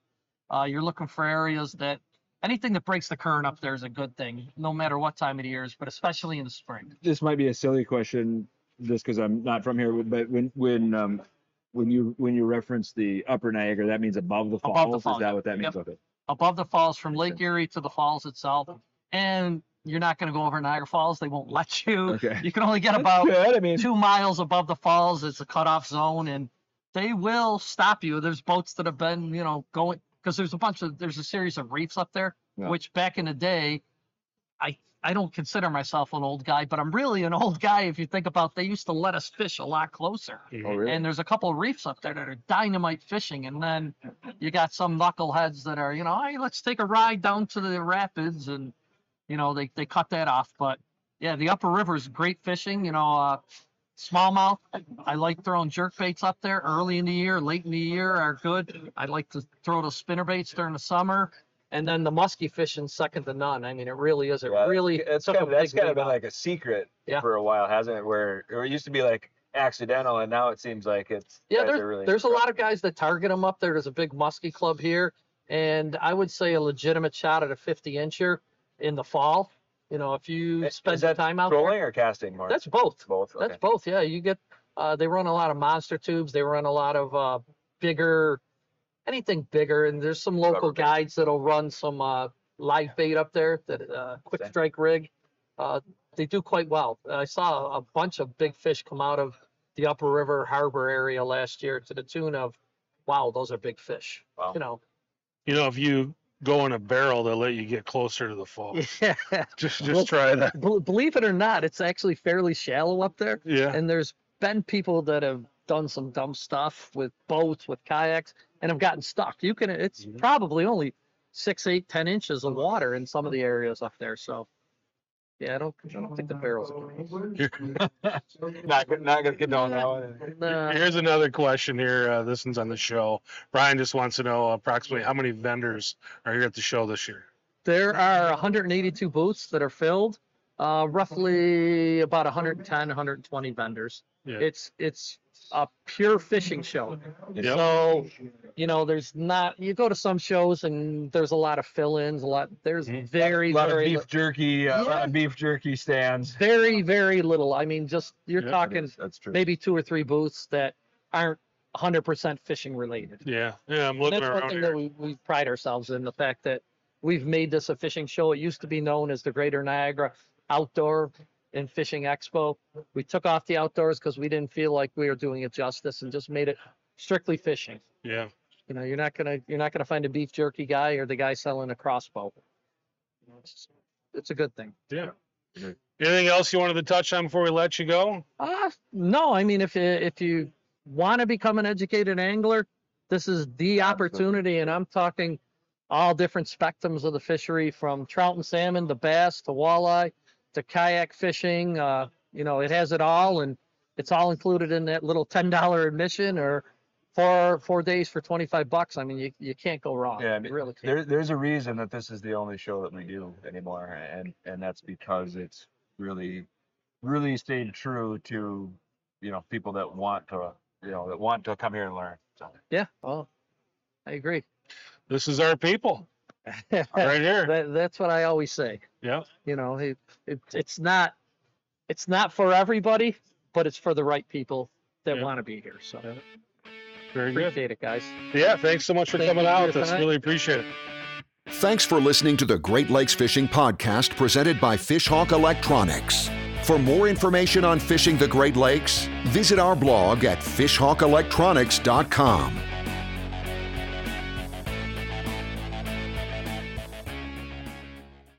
uh, 0.53 0.63
you're 0.63 0.81
looking 0.81 1.07
for 1.07 1.23
areas 1.25 1.71
that 1.73 1.99
anything 2.43 2.73
that 2.73 2.83
breaks 2.85 3.07
the 3.07 3.15
current 3.15 3.47
up 3.47 3.59
there 3.61 3.73
is 3.73 3.83
a 3.83 3.89
good 3.89 4.15
thing, 4.17 4.49
no 4.57 4.73
matter 4.73 4.99
what 4.99 5.15
time 5.15 5.39
of 5.39 5.43
the 5.43 5.49
year 5.49 5.63
is, 5.63 5.75
but 5.75 5.87
especially 5.87 6.39
in 6.39 6.43
the 6.43 6.49
spring. 6.49 6.93
this 7.01 7.21
might 7.21 7.37
be 7.37 7.47
a 7.47 7.53
silly 7.53 7.85
question, 7.85 8.47
just 8.81 9.05
because 9.05 9.17
I'm 9.17 9.43
not 9.43 9.63
from 9.63 9.79
here. 9.79 9.93
But 10.03 10.29
when 10.29 10.51
when 10.55 10.93
um 10.93 11.21
when 11.73 11.89
you 11.89 12.13
when 12.17 12.35
you 12.35 12.45
reference 12.45 12.91
the 12.93 13.25
upper 13.27 13.51
Niagara, 13.51 13.87
that 13.87 14.01
means 14.01 14.17
above 14.17 14.49
the 14.51 14.59
falls. 14.59 14.77
Above 14.77 15.03
the 15.03 15.11
Is 15.11 15.19
that 15.19 15.33
what 15.33 15.43
that 15.45 15.59
yep. 15.59 15.73
means? 15.73 15.75
Okay. 15.75 15.97
Above 16.27 16.55
the 16.55 16.65
falls, 16.65 16.97
from 16.97 17.13
Lake. 17.13 17.39
Erie 17.39 17.67
to 17.67 17.81
the 17.81 17.89
falls 17.89 18.25
itself, 18.25 18.69
and 19.11 19.61
you're 19.83 19.99
not 19.99 20.17
going 20.19 20.31
to 20.31 20.33
go 20.33 20.45
over 20.45 20.61
Niagara 20.61 20.85
Falls. 20.85 21.19
They 21.19 21.27
won't 21.27 21.49
let 21.49 21.85
you. 21.85 22.11
Okay. 22.13 22.39
You 22.43 22.51
can 22.51 22.63
only 22.63 22.79
get 22.79 22.91
That's 22.91 23.01
about 23.01 23.25
good. 23.25 23.55
I 23.55 23.59
mean, 23.59 23.77
two 23.77 23.95
miles 23.95 24.39
above 24.39 24.67
the 24.67 24.75
falls. 24.75 25.23
It's 25.23 25.41
a 25.41 25.45
cutoff 25.45 25.87
zone, 25.87 26.27
and 26.27 26.49
they 26.93 27.13
will 27.13 27.57
stop 27.59 28.03
you. 28.03 28.19
There's 28.19 28.41
boats 28.41 28.73
that 28.75 28.85
have 28.85 28.97
been, 28.97 29.33
you 29.33 29.43
know, 29.43 29.65
going 29.73 29.99
because 30.21 30.37
there's 30.37 30.53
a 30.53 30.57
bunch 30.57 30.81
of 30.83 30.97
there's 30.97 31.17
a 31.17 31.23
series 31.23 31.57
of 31.57 31.71
reefs 31.71 31.97
up 31.97 32.11
there, 32.13 32.35
Yeah. 32.57 32.69
which 32.69 32.93
back 32.93 33.17
in 33.17 33.25
the 33.25 33.33
day, 33.33 33.81
I 34.61 34.77
I 35.03 35.13
don't 35.13 35.33
consider 35.33 35.69
myself 35.69 36.13
an 36.13 36.23
old 36.23 36.43
guy, 36.43 36.65
but 36.65 36.79
I'm 36.79 36.91
really 36.91 37.23
an 37.23 37.33
old 37.41 37.59
guy 37.59 37.81
if 37.83 37.97
you 37.97 38.05
think 38.05 38.27
about 38.27 38.55
they 38.55 38.63
used 38.63 38.85
to 38.87 38.93
let 38.93 39.15
us 39.15 39.29
fish 39.29 39.59
a 39.59 39.65
lot 39.65 39.91
closer. 39.91 40.41
oh, 40.53 40.75
really? 40.75 40.91
And 40.91 41.03
there's 41.03 41.19
a 41.19 41.23
couple 41.23 41.49
of 41.49 41.57
reefs 41.57 41.85
up 41.85 42.01
there 42.01 42.13
that 42.13 42.29
are 42.29 42.35
dynamite 42.47 43.01
fishing, 43.03 43.47
and 43.47 43.61
then 43.61 43.93
you 44.39 44.51
got 44.51 44.73
some 44.73 44.99
knuckleheads 44.99 45.63
that 45.63 45.77
are, 45.77 45.93
you 45.93 46.03
know, 46.03 46.21
hey, 46.23 46.37
let's 46.37 46.61
take 46.61 46.79
a 46.79 46.85
ride 46.85 47.21
down 47.21 47.47
to 47.47 47.61
the 47.61 47.81
rapids, 47.81 48.47
and 48.47 48.73
you 49.27 49.37
know 49.37 49.53
they 49.53 49.71
they 49.75 49.85
cut 49.85 50.09
that 50.09 50.27
off. 50.27 50.51
But 50.59 50.79
yeah, 51.19 51.35
the 51.35 51.49
upper 51.49 51.69
river 51.69 51.95
is 51.95 52.07
great 52.07 52.39
fishing. 52.43 52.85
You 52.85 52.91
know, 52.91 53.17
uh, 53.17 53.37
smallmouth. 53.97 54.59
I 55.05 55.15
like 55.15 55.43
throwing 55.43 55.69
jerk 55.69 55.95
baits 55.97 56.23
up 56.23 56.37
there 56.41 56.61
early 56.63 56.97
in 56.97 57.05
the 57.05 57.13
year, 57.13 57.39
late 57.39 57.65
in 57.65 57.71
the 57.71 57.77
year 57.77 58.15
are 58.15 58.33
good. 58.33 58.91
I 58.97 59.05
like 59.05 59.29
to 59.29 59.41
throw 59.63 59.81
the 59.81 59.91
spinner 59.91 60.23
baits 60.23 60.51
during 60.51 60.73
the 60.73 60.79
summer. 60.79 61.31
And 61.73 61.87
then 61.87 62.03
the 62.03 62.11
musky 62.11 62.49
fishing 62.49 62.87
second 62.87 63.23
to 63.25 63.33
none. 63.33 63.63
I 63.63 63.73
mean, 63.73 63.87
it 63.87 63.95
really 63.95 64.29
is. 64.29 64.43
It 64.43 64.49
really 64.51 64.97
it's 64.97 65.23
took 65.25 65.35
kind 65.35 65.47
a 65.47 65.51
of, 65.51 65.57
that's 65.57 65.71
big 65.71 65.79
kind 65.79 65.89
of 65.91 65.95
leap 65.95 66.03
been 66.03 66.07
up. 66.07 66.13
like 66.13 66.23
a 66.25 66.31
secret 66.31 66.89
Yeah. 67.07 67.21
for 67.21 67.35
a 67.35 67.43
while, 67.43 67.67
hasn't 67.67 67.97
it? 67.97 68.05
Where 68.05 68.45
or 68.51 68.65
it 68.65 68.71
used 68.71 68.83
to 68.85 68.91
be 68.91 69.01
like 69.03 69.31
accidental, 69.55 70.19
and 70.19 70.29
now 70.29 70.49
it 70.49 70.59
seems 70.59 70.85
like 70.85 71.11
it's 71.11 71.41
Yeah, 71.49 71.59
guys 71.59 71.67
there's, 71.67 71.81
really 71.81 72.05
there's 72.05 72.23
a 72.25 72.29
lot 72.29 72.49
of 72.49 72.57
guys 72.57 72.81
that 72.81 72.95
target 72.95 73.29
them 73.29 73.45
up 73.45 73.59
there. 73.59 73.71
There's 73.73 73.87
a 73.87 73.91
big 73.91 74.11
muskie 74.13 74.53
club 74.53 74.79
here, 74.81 75.13
and 75.49 75.97
I 76.01 76.13
would 76.13 76.29
say 76.31 76.53
a 76.55 76.61
legitimate 76.61 77.15
shot 77.15 77.41
at 77.43 77.51
a 77.51 77.55
50 77.55 77.93
incher 77.93 78.39
in 78.79 78.95
the 78.95 79.03
fall. 79.03 79.49
You 79.89 79.97
know, 79.97 80.13
if 80.13 80.27
you 80.29 80.65
Eh, 80.65 80.69
spend 80.69 80.95
Is 80.95 81.01
that 81.01 81.15
time 81.17 81.39
out 81.39 81.49
trolling 81.49 81.73
there, 81.75 81.87
or 81.87 81.91
casting 81.91 82.35
more? 82.35 82.49
that's 82.49 82.65
both. 82.67 83.05
both. 83.07 83.33
That's 83.37 83.57
both. 83.57 83.87
Yeah, 83.87 84.01
you 84.01 84.19
get. 84.21 84.37
Uh, 84.77 84.95
they 84.97 85.07
run 85.07 85.25
a 85.27 85.33
lot 85.33 85.51
of 85.51 85.57
monster 85.57 85.97
tubes. 85.97 86.31
They 86.33 86.41
run 86.43 86.65
a 86.65 86.71
lot 86.71 86.95
of 86.95 87.13
uh, 87.15 87.39
bigger, 87.81 88.39
anything 89.07 89.47
bigger, 89.51 89.85
and 89.85 90.01
there's 90.01 90.21
some 90.21 90.37
local 90.37 90.69
Rubber 90.69 90.73
baits. 90.73 90.85
guides 90.85 91.15
that'll 91.15 91.39
run 91.39 91.69
some 91.69 92.01
uh, 92.01 92.27
live 92.57 92.95
bait 92.95 93.15
up 93.17 93.31
there. 93.33 93.61
That 93.67 93.89
uh, 93.89 94.17
quick 94.23 94.41
Same. 94.41 94.51
strike 94.51 94.77
rig. 94.77 95.09
Uh, 95.57 95.79
they 96.15 96.25
do 96.25 96.41
quite 96.41 96.67
well. 96.69 96.99
I 97.09 97.25
saw 97.25 97.77
a 97.77 97.81
bunch 97.93 98.19
of 98.19 98.37
big 98.37 98.55
fish 98.55 98.83
come 98.83 99.01
out 99.01 99.19
of 99.19 99.39
the 99.75 99.85
Upper 99.87 100.11
River 100.11 100.45
Harbor 100.45 100.89
area 100.89 101.23
last 101.23 101.63
year 101.63 101.79
to 101.79 101.93
the 101.93 102.03
tune 102.03 102.35
of, 102.35 102.53
wow, 103.05 103.31
those 103.33 103.51
are 103.51 103.57
big 103.57 103.79
fish. 103.79 104.23
Wow. 104.37 104.51
You 104.53 104.59
know. 104.59 104.81
You 105.45 105.55
know, 105.55 105.67
if 105.67 105.77
you 105.77 106.13
go 106.43 106.65
in 106.65 106.73
a 106.73 106.79
barrel, 106.79 107.23
they'll 107.23 107.37
let 107.37 107.53
you 107.53 107.65
get 107.65 107.85
closer 107.85 108.27
to 108.27 108.35
the 108.35 108.45
fall. 108.45 108.77
Yeah. 109.01 109.15
Just 109.55 109.81
Well- 109.81 109.93
just 109.95 110.07
try 110.07 110.35
that. 110.35 110.59
Bel- 110.59 110.79
Believe 110.81 111.15
it 111.15 111.23
or 111.23 111.33
not, 111.33 111.63
it's 111.63 111.79
actually 111.81 112.15
fairly 112.15 112.53
shallow 112.53 113.01
up 113.01 113.15
there. 113.17 113.39
Yeah. 113.45 113.73
and 113.73 113.89
there's 113.89 114.13
been 114.41 114.63
people 114.63 115.01
that 115.03 115.23
have 115.23 115.45
done 115.67 115.87
some 115.87 116.09
dumb 116.11 116.33
stuff 116.33 116.89
with 116.95 117.11
boats 117.27 117.67
with 117.67 117.81
kayaks 117.85 118.33
and 118.61 118.69
have 118.71 118.79
gotten 118.79 119.01
stuck 119.01 119.41
you 119.41 119.53
can 119.55 119.69
it's 119.69 120.05
Mhm. 120.05 120.17
probably 120.17 120.65
only 120.65 120.93
six 121.31 121.65
eight 121.67 121.87
ten 121.87 122.07
inches 122.07 122.43
of 122.43 122.55
water 122.55 122.95
in 122.95 123.05
some 123.05 123.25
of 123.25 123.31
the 123.31 123.41
areas 123.41 123.81
up 123.81 123.93
there 123.99 124.15
so 124.15 124.47
yeah 125.39 125.55
i 125.55 125.57
don't 125.57 125.75
i 125.89 125.93
don't 125.93 126.15
think 126.15 126.27
the 126.29 126.35
barrels 126.35 126.69
not 128.63 128.87
good- 128.87 129.01
not 129.01 129.23
gonna 129.23 129.35
condone 129.35 129.71
that 129.71 129.87
one. 129.87 130.75
Here's 130.75 130.95
another 130.95 131.29
question 131.31 131.77
here. 131.77 132.09
Uh, 132.11 132.23
this 132.23 132.45
one's 132.45 132.57
on 132.57 132.67
the 132.69 132.77
show. 132.77 133.21
Brian 133.51 133.77
just 133.77 133.93
wants 133.95 134.15
to 134.17 134.23
know 134.23 134.51
approximately 134.51 135.03
how 135.03 135.13
many 135.13 135.31
vendors 135.31 135.95
are 136.25 136.33
here 136.33 136.43
at 136.43 136.53
the 136.53 136.61
show 136.61 136.85
this 136.85 137.07
year. 137.07 137.25
there 137.65 137.95
are 137.95 138.29
182 138.31 139.09
booths 139.09 139.47
that 139.47 139.61
are 139.61 139.69
filled 139.69 140.19
uh 140.59 140.85
roughly 140.89 142.01
about 142.01 142.25
110 142.25 142.87
120 142.89 143.51
vendors 143.51 144.03
Yeah. 144.25 144.37
it's 144.39 144.71
it's 144.77 145.17
a 145.51 145.67
pure 145.85 146.19
fishing 146.19 146.61
show 146.61 146.97
Yep. 147.33 147.45
So, 147.45 148.05
you 148.55 148.67
know, 148.67 148.85
there's 148.85 149.13
not, 149.15 149.59
you 149.59 149.73
go 149.73 149.87
to 149.89 149.95
some 149.95 150.17
shows 150.17 150.63
and 150.63 151.11
there's 151.11 151.31
a 151.31 151.35
lot 151.35 151.59
of 151.59 151.65
fill 151.65 151.97
ins, 151.97 152.23
a 152.23 152.27
lot, 152.27 152.49
there's 152.63 152.87
Mhm. 152.87 153.07
very, 153.09 153.51
a 153.51 153.53
lot 153.55 153.65
of 153.69 153.75
very, 153.75 153.89
beef 153.89 153.99
li- 153.99 154.05
jerky, 154.07 154.69
uh, 154.69 154.81
a 154.81 154.85
lot 154.85 155.05
of 155.05 155.11
beef 155.11 155.35
jerky 155.35 155.75
stands. 155.75 156.35
very, 156.35 156.81
very 156.81 157.21
little. 157.21 157.53
I 157.53 157.65
mean, 157.65 157.87
just, 157.87 158.13
you're 158.25 158.43
Yeah, 158.43 158.51
talking 158.51 158.91
That's, 158.97 159.17
true. 159.19 159.33
maybe 159.33 159.55
two 159.55 159.75
or 159.75 159.81
three 159.81 160.03
booths 160.03 160.47
that 160.47 160.75
aren't 161.13 161.39
100% 161.75 162.39
fishing 162.41 162.75
related. 162.75 163.21
Yeah. 163.25 163.53
Yeah. 163.67 163.89
I'm 163.89 163.95
And 163.95 163.99
looking 163.99 164.19
that's 164.19 164.29
one 164.33 164.41
around 164.41 164.49
thing 164.49 164.57
here. 164.59 164.67
that 164.71 164.75
we, 164.75 164.91
we 164.97 165.15
pride 165.25 165.47
ourselves 165.47 165.89
in 165.89 166.03
the 166.03 166.11
fact 166.13 166.43
that 166.43 166.61
we've 167.01 167.25
made 167.25 167.49
this 167.51 167.69
a 167.69 167.75
fishing 167.75 168.05
show. 168.05 168.33
It 168.33 168.39
used 168.39 168.61
to 168.61 168.67
be 168.67 168.81
known 168.81 169.09
as 169.09 169.21
the 169.23 169.31
Greater 169.31 169.63
Niagara 169.63 170.11
Outdoor 170.49 171.11
and 171.53 171.69
Fishing 171.69 172.03
Expo. 172.03 172.55
We 172.93 173.03
took 173.03 173.25
off 173.25 173.45
the 173.45 173.57
outdoors 173.57 173.99
because 173.99 174.17
we 174.17 174.29
didn't 174.29 174.51
feel 174.51 174.71
like 174.71 174.91
we 174.95 175.07
were 175.07 175.15
doing 175.15 175.43
it 175.43 175.51
justice 175.51 176.01
and 176.01 176.11
just 176.11 176.29
made 176.29 176.47
it 176.47 176.57
strictly 176.97 177.37
fishing. 177.37 177.79
Yeah. 178.03 178.27
You 178.67 178.75
know, 178.75 178.83
you're 178.83 178.97
not 178.97 179.13
gonna 179.13 179.39
you're 179.47 179.57
not 179.57 179.73
gonna 179.73 179.85
find 179.85 180.05
a 180.05 180.09
beef 180.09 180.31
jerky 180.31 180.65
guy 180.65 180.91
or 180.93 181.05
the 181.05 181.15
guy 181.15 181.33
selling 181.33 181.71
a 181.71 181.75
crossbow. 181.75 182.31
It's, 183.39 183.67
it's 184.13 184.29
a 184.29 184.35
good 184.35 184.55
thing. 184.55 184.73
Yeah. 184.89 185.09
Anything 185.99 186.27
else 186.27 186.53
you 186.53 186.59
wanted 186.59 186.75
to 186.75 186.83
touch 186.83 187.11
on 187.13 187.25
before 187.25 187.43
we 187.43 187.49
let 187.49 187.77
you 187.79 187.85
go? 187.85 188.23
Uh 188.39 188.69
no, 188.93 189.33
I 189.33 189.43
mean 189.43 189.61
if 189.61 189.75
you 189.75 189.81
if 189.81 190.21
you 190.21 190.51
want 190.85 191.19
to 191.19 191.27
become 191.27 191.59
an 191.59 191.65
educated 191.65 192.19
angler, 192.19 192.65
this 193.09 193.27
is 193.27 193.47
the 193.57 193.81
opportunity, 193.81 194.59
and 194.59 194.71
I'm 194.71 194.85
talking 194.85 195.37
all 195.89 196.15
different 196.15 196.47
spectrums 196.47 197.03
of 197.03 197.11
the 197.11 197.19
fishery, 197.19 197.69
from 197.69 198.05
trout 198.05 198.35
and 198.35 198.45
salmon 198.45 198.87
to 198.87 198.95
bass 198.95 199.41
to 199.41 199.51
walleye 199.51 200.11
to 200.53 200.63
kayak 200.63 201.13
fishing. 201.13 201.79
Uh, 201.79 202.07
you 202.33 202.43
know, 202.43 202.61
it 202.61 202.71
has 202.71 202.91
it 202.91 203.01
all, 203.01 203.41
and 203.41 203.57
it's 203.97 204.11
all 204.11 204.31
included 204.31 204.71
in 204.71 204.85
that 204.85 205.03
little 205.03 205.25
ten 205.25 205.49
dollar 205.49 205.87
admission 205.87 206.37
or 206.37 206.63
four 207.13 207.59
four 207.59 207.81
days 207.81 208.09
for 208.09 208.21
twenty 208.21 208.45
five 208.45 208.69
bucks. 208.69 208.97
I 208.97 209.03
mean, 209.03 209.17
you 209.17 209.31
you 209.39 209.55
can't 209.55 209.81
go 209.81 209.95
wrong. 209.95 210.21
Yeah, 210.21 210.35
I 210.35 210.39
mean, 210.39 210.51
really 210.51 210.73
can't. 210.73 210.95
There, 210.95 211.05
there's 211.05 211.29
a 211.29 211.35
reason 211.35 211.77
that 211.77 211.91
this 211.91 212.09
is 212.09 212.21
the 212.21 212.33
only 212.33 212.57
show 212.57 212.81
that 212.83 212.93
we 212.93 213.03
do 213.03 213.33
anymore, 213.47 213.99
and 214.11 214.33
and 214.45 214.61
that's 214.61 214.81
because 214.81 215.35
it's 215.35 215.67
really, 215.97 216.45
really 217.01 217.37
stayed 217.37 217.73
true 217.73 218.17
to, 218.19 218.71
you 219.21 219.31
know, 219.31 219.43
people 219.49 219.73
that 219.73 219.95
want 219.95 220.27
to, 220.29 220.51
you 220.83 220.91
know, 220.91 221.07
that 221.09 221.19
want 221.19 221.43
to 221.45 221.55
come 221.55 221.73
here 221.73 221.85
and 221.85 221.95
learn. 221.95 222.15
So 222.37 222.47
Yeah, 222.69 222.85
well, 223.01 223.29
I 224.05 224.13
agree. 224.13 224.43
This 225.07 225.27
is 225.27 225.39
our 225.39 225.55
people 225.55 226.07
right 226.71 227.21
here. 227.21 227.45
That, 227.47 227.73
that's 227.73 227.99
what 227.99 228.09
I 228.09 228.23
always 228.23 228.51
say. 228.51 228.79
Yeah. 229.01 229.21
You 229.45 229.55
know, 229.55 229.75
it, 229.77 229.97
it, 230.27 230.39
it's 230.53 230.79
not, 230.79 231.13
it's 231.89 232.07
not 232.07 232.31
for 232.33 232.53
everybody, 232.53 233.15
but 233.53 233.67
it's 233.67 233.77
for 233.77 233.93
the 233.93 234.03
right 234.03 234.27
people 234.29 234.69
that 235.05 235.17
Yeah. 235.17 235.23
want 235.23 235.37
to 235.37 235.43
be 235.43 235.61
here. 235.61 235.77
So 235.81 235.99
Very 237.13 237.33
good. 237.33 237.43
appreciate 237.43 237.71
it, 237.71 237.79
guys. 237.81 238.03
Yeah. 238.33 238.55
Thanks 238.57 238.85
so 238.85 238.93
much 238.93 239.11
for 239.11 239.17
Thank 239.17 239.29
coming 239.29 239.45
out 239.45 239.59
your 239.59 239.67
with 239.67 239.75
us. 239.77 239.89
time. 239.89 239.99
Really 239.99 240.15
appreciate 240.15 240.59
it. 240.61 240.65
Thanks 241.55 241.83
for 241.83 241.99
listening 241.99 242.37
to 242.37 242.45
the 242.45 242.57
Great 242.57 242.89
Lakes 242.89 243.13
Fishing 243.13 243.47
Podcast 243.47 244.15
presented 244.15 244.59
by 244.61 244.77
Fishhawk 244.77 245.31
Electronics. 245.31 246.29
For 246.63 246.77
more 246.77 247.07
information 247.07 247.65
on 247.65 247.79
fishing 247.79 248.15
the 248.17 248.27
Great 248.27 248.55
Lakes, 248.55 249.09
visit 249.25 249.57
our 249.59 249.75
blog 249.75 250.23
at 250.23 250.37
fishhawkelectronics.com. 250.39 252.61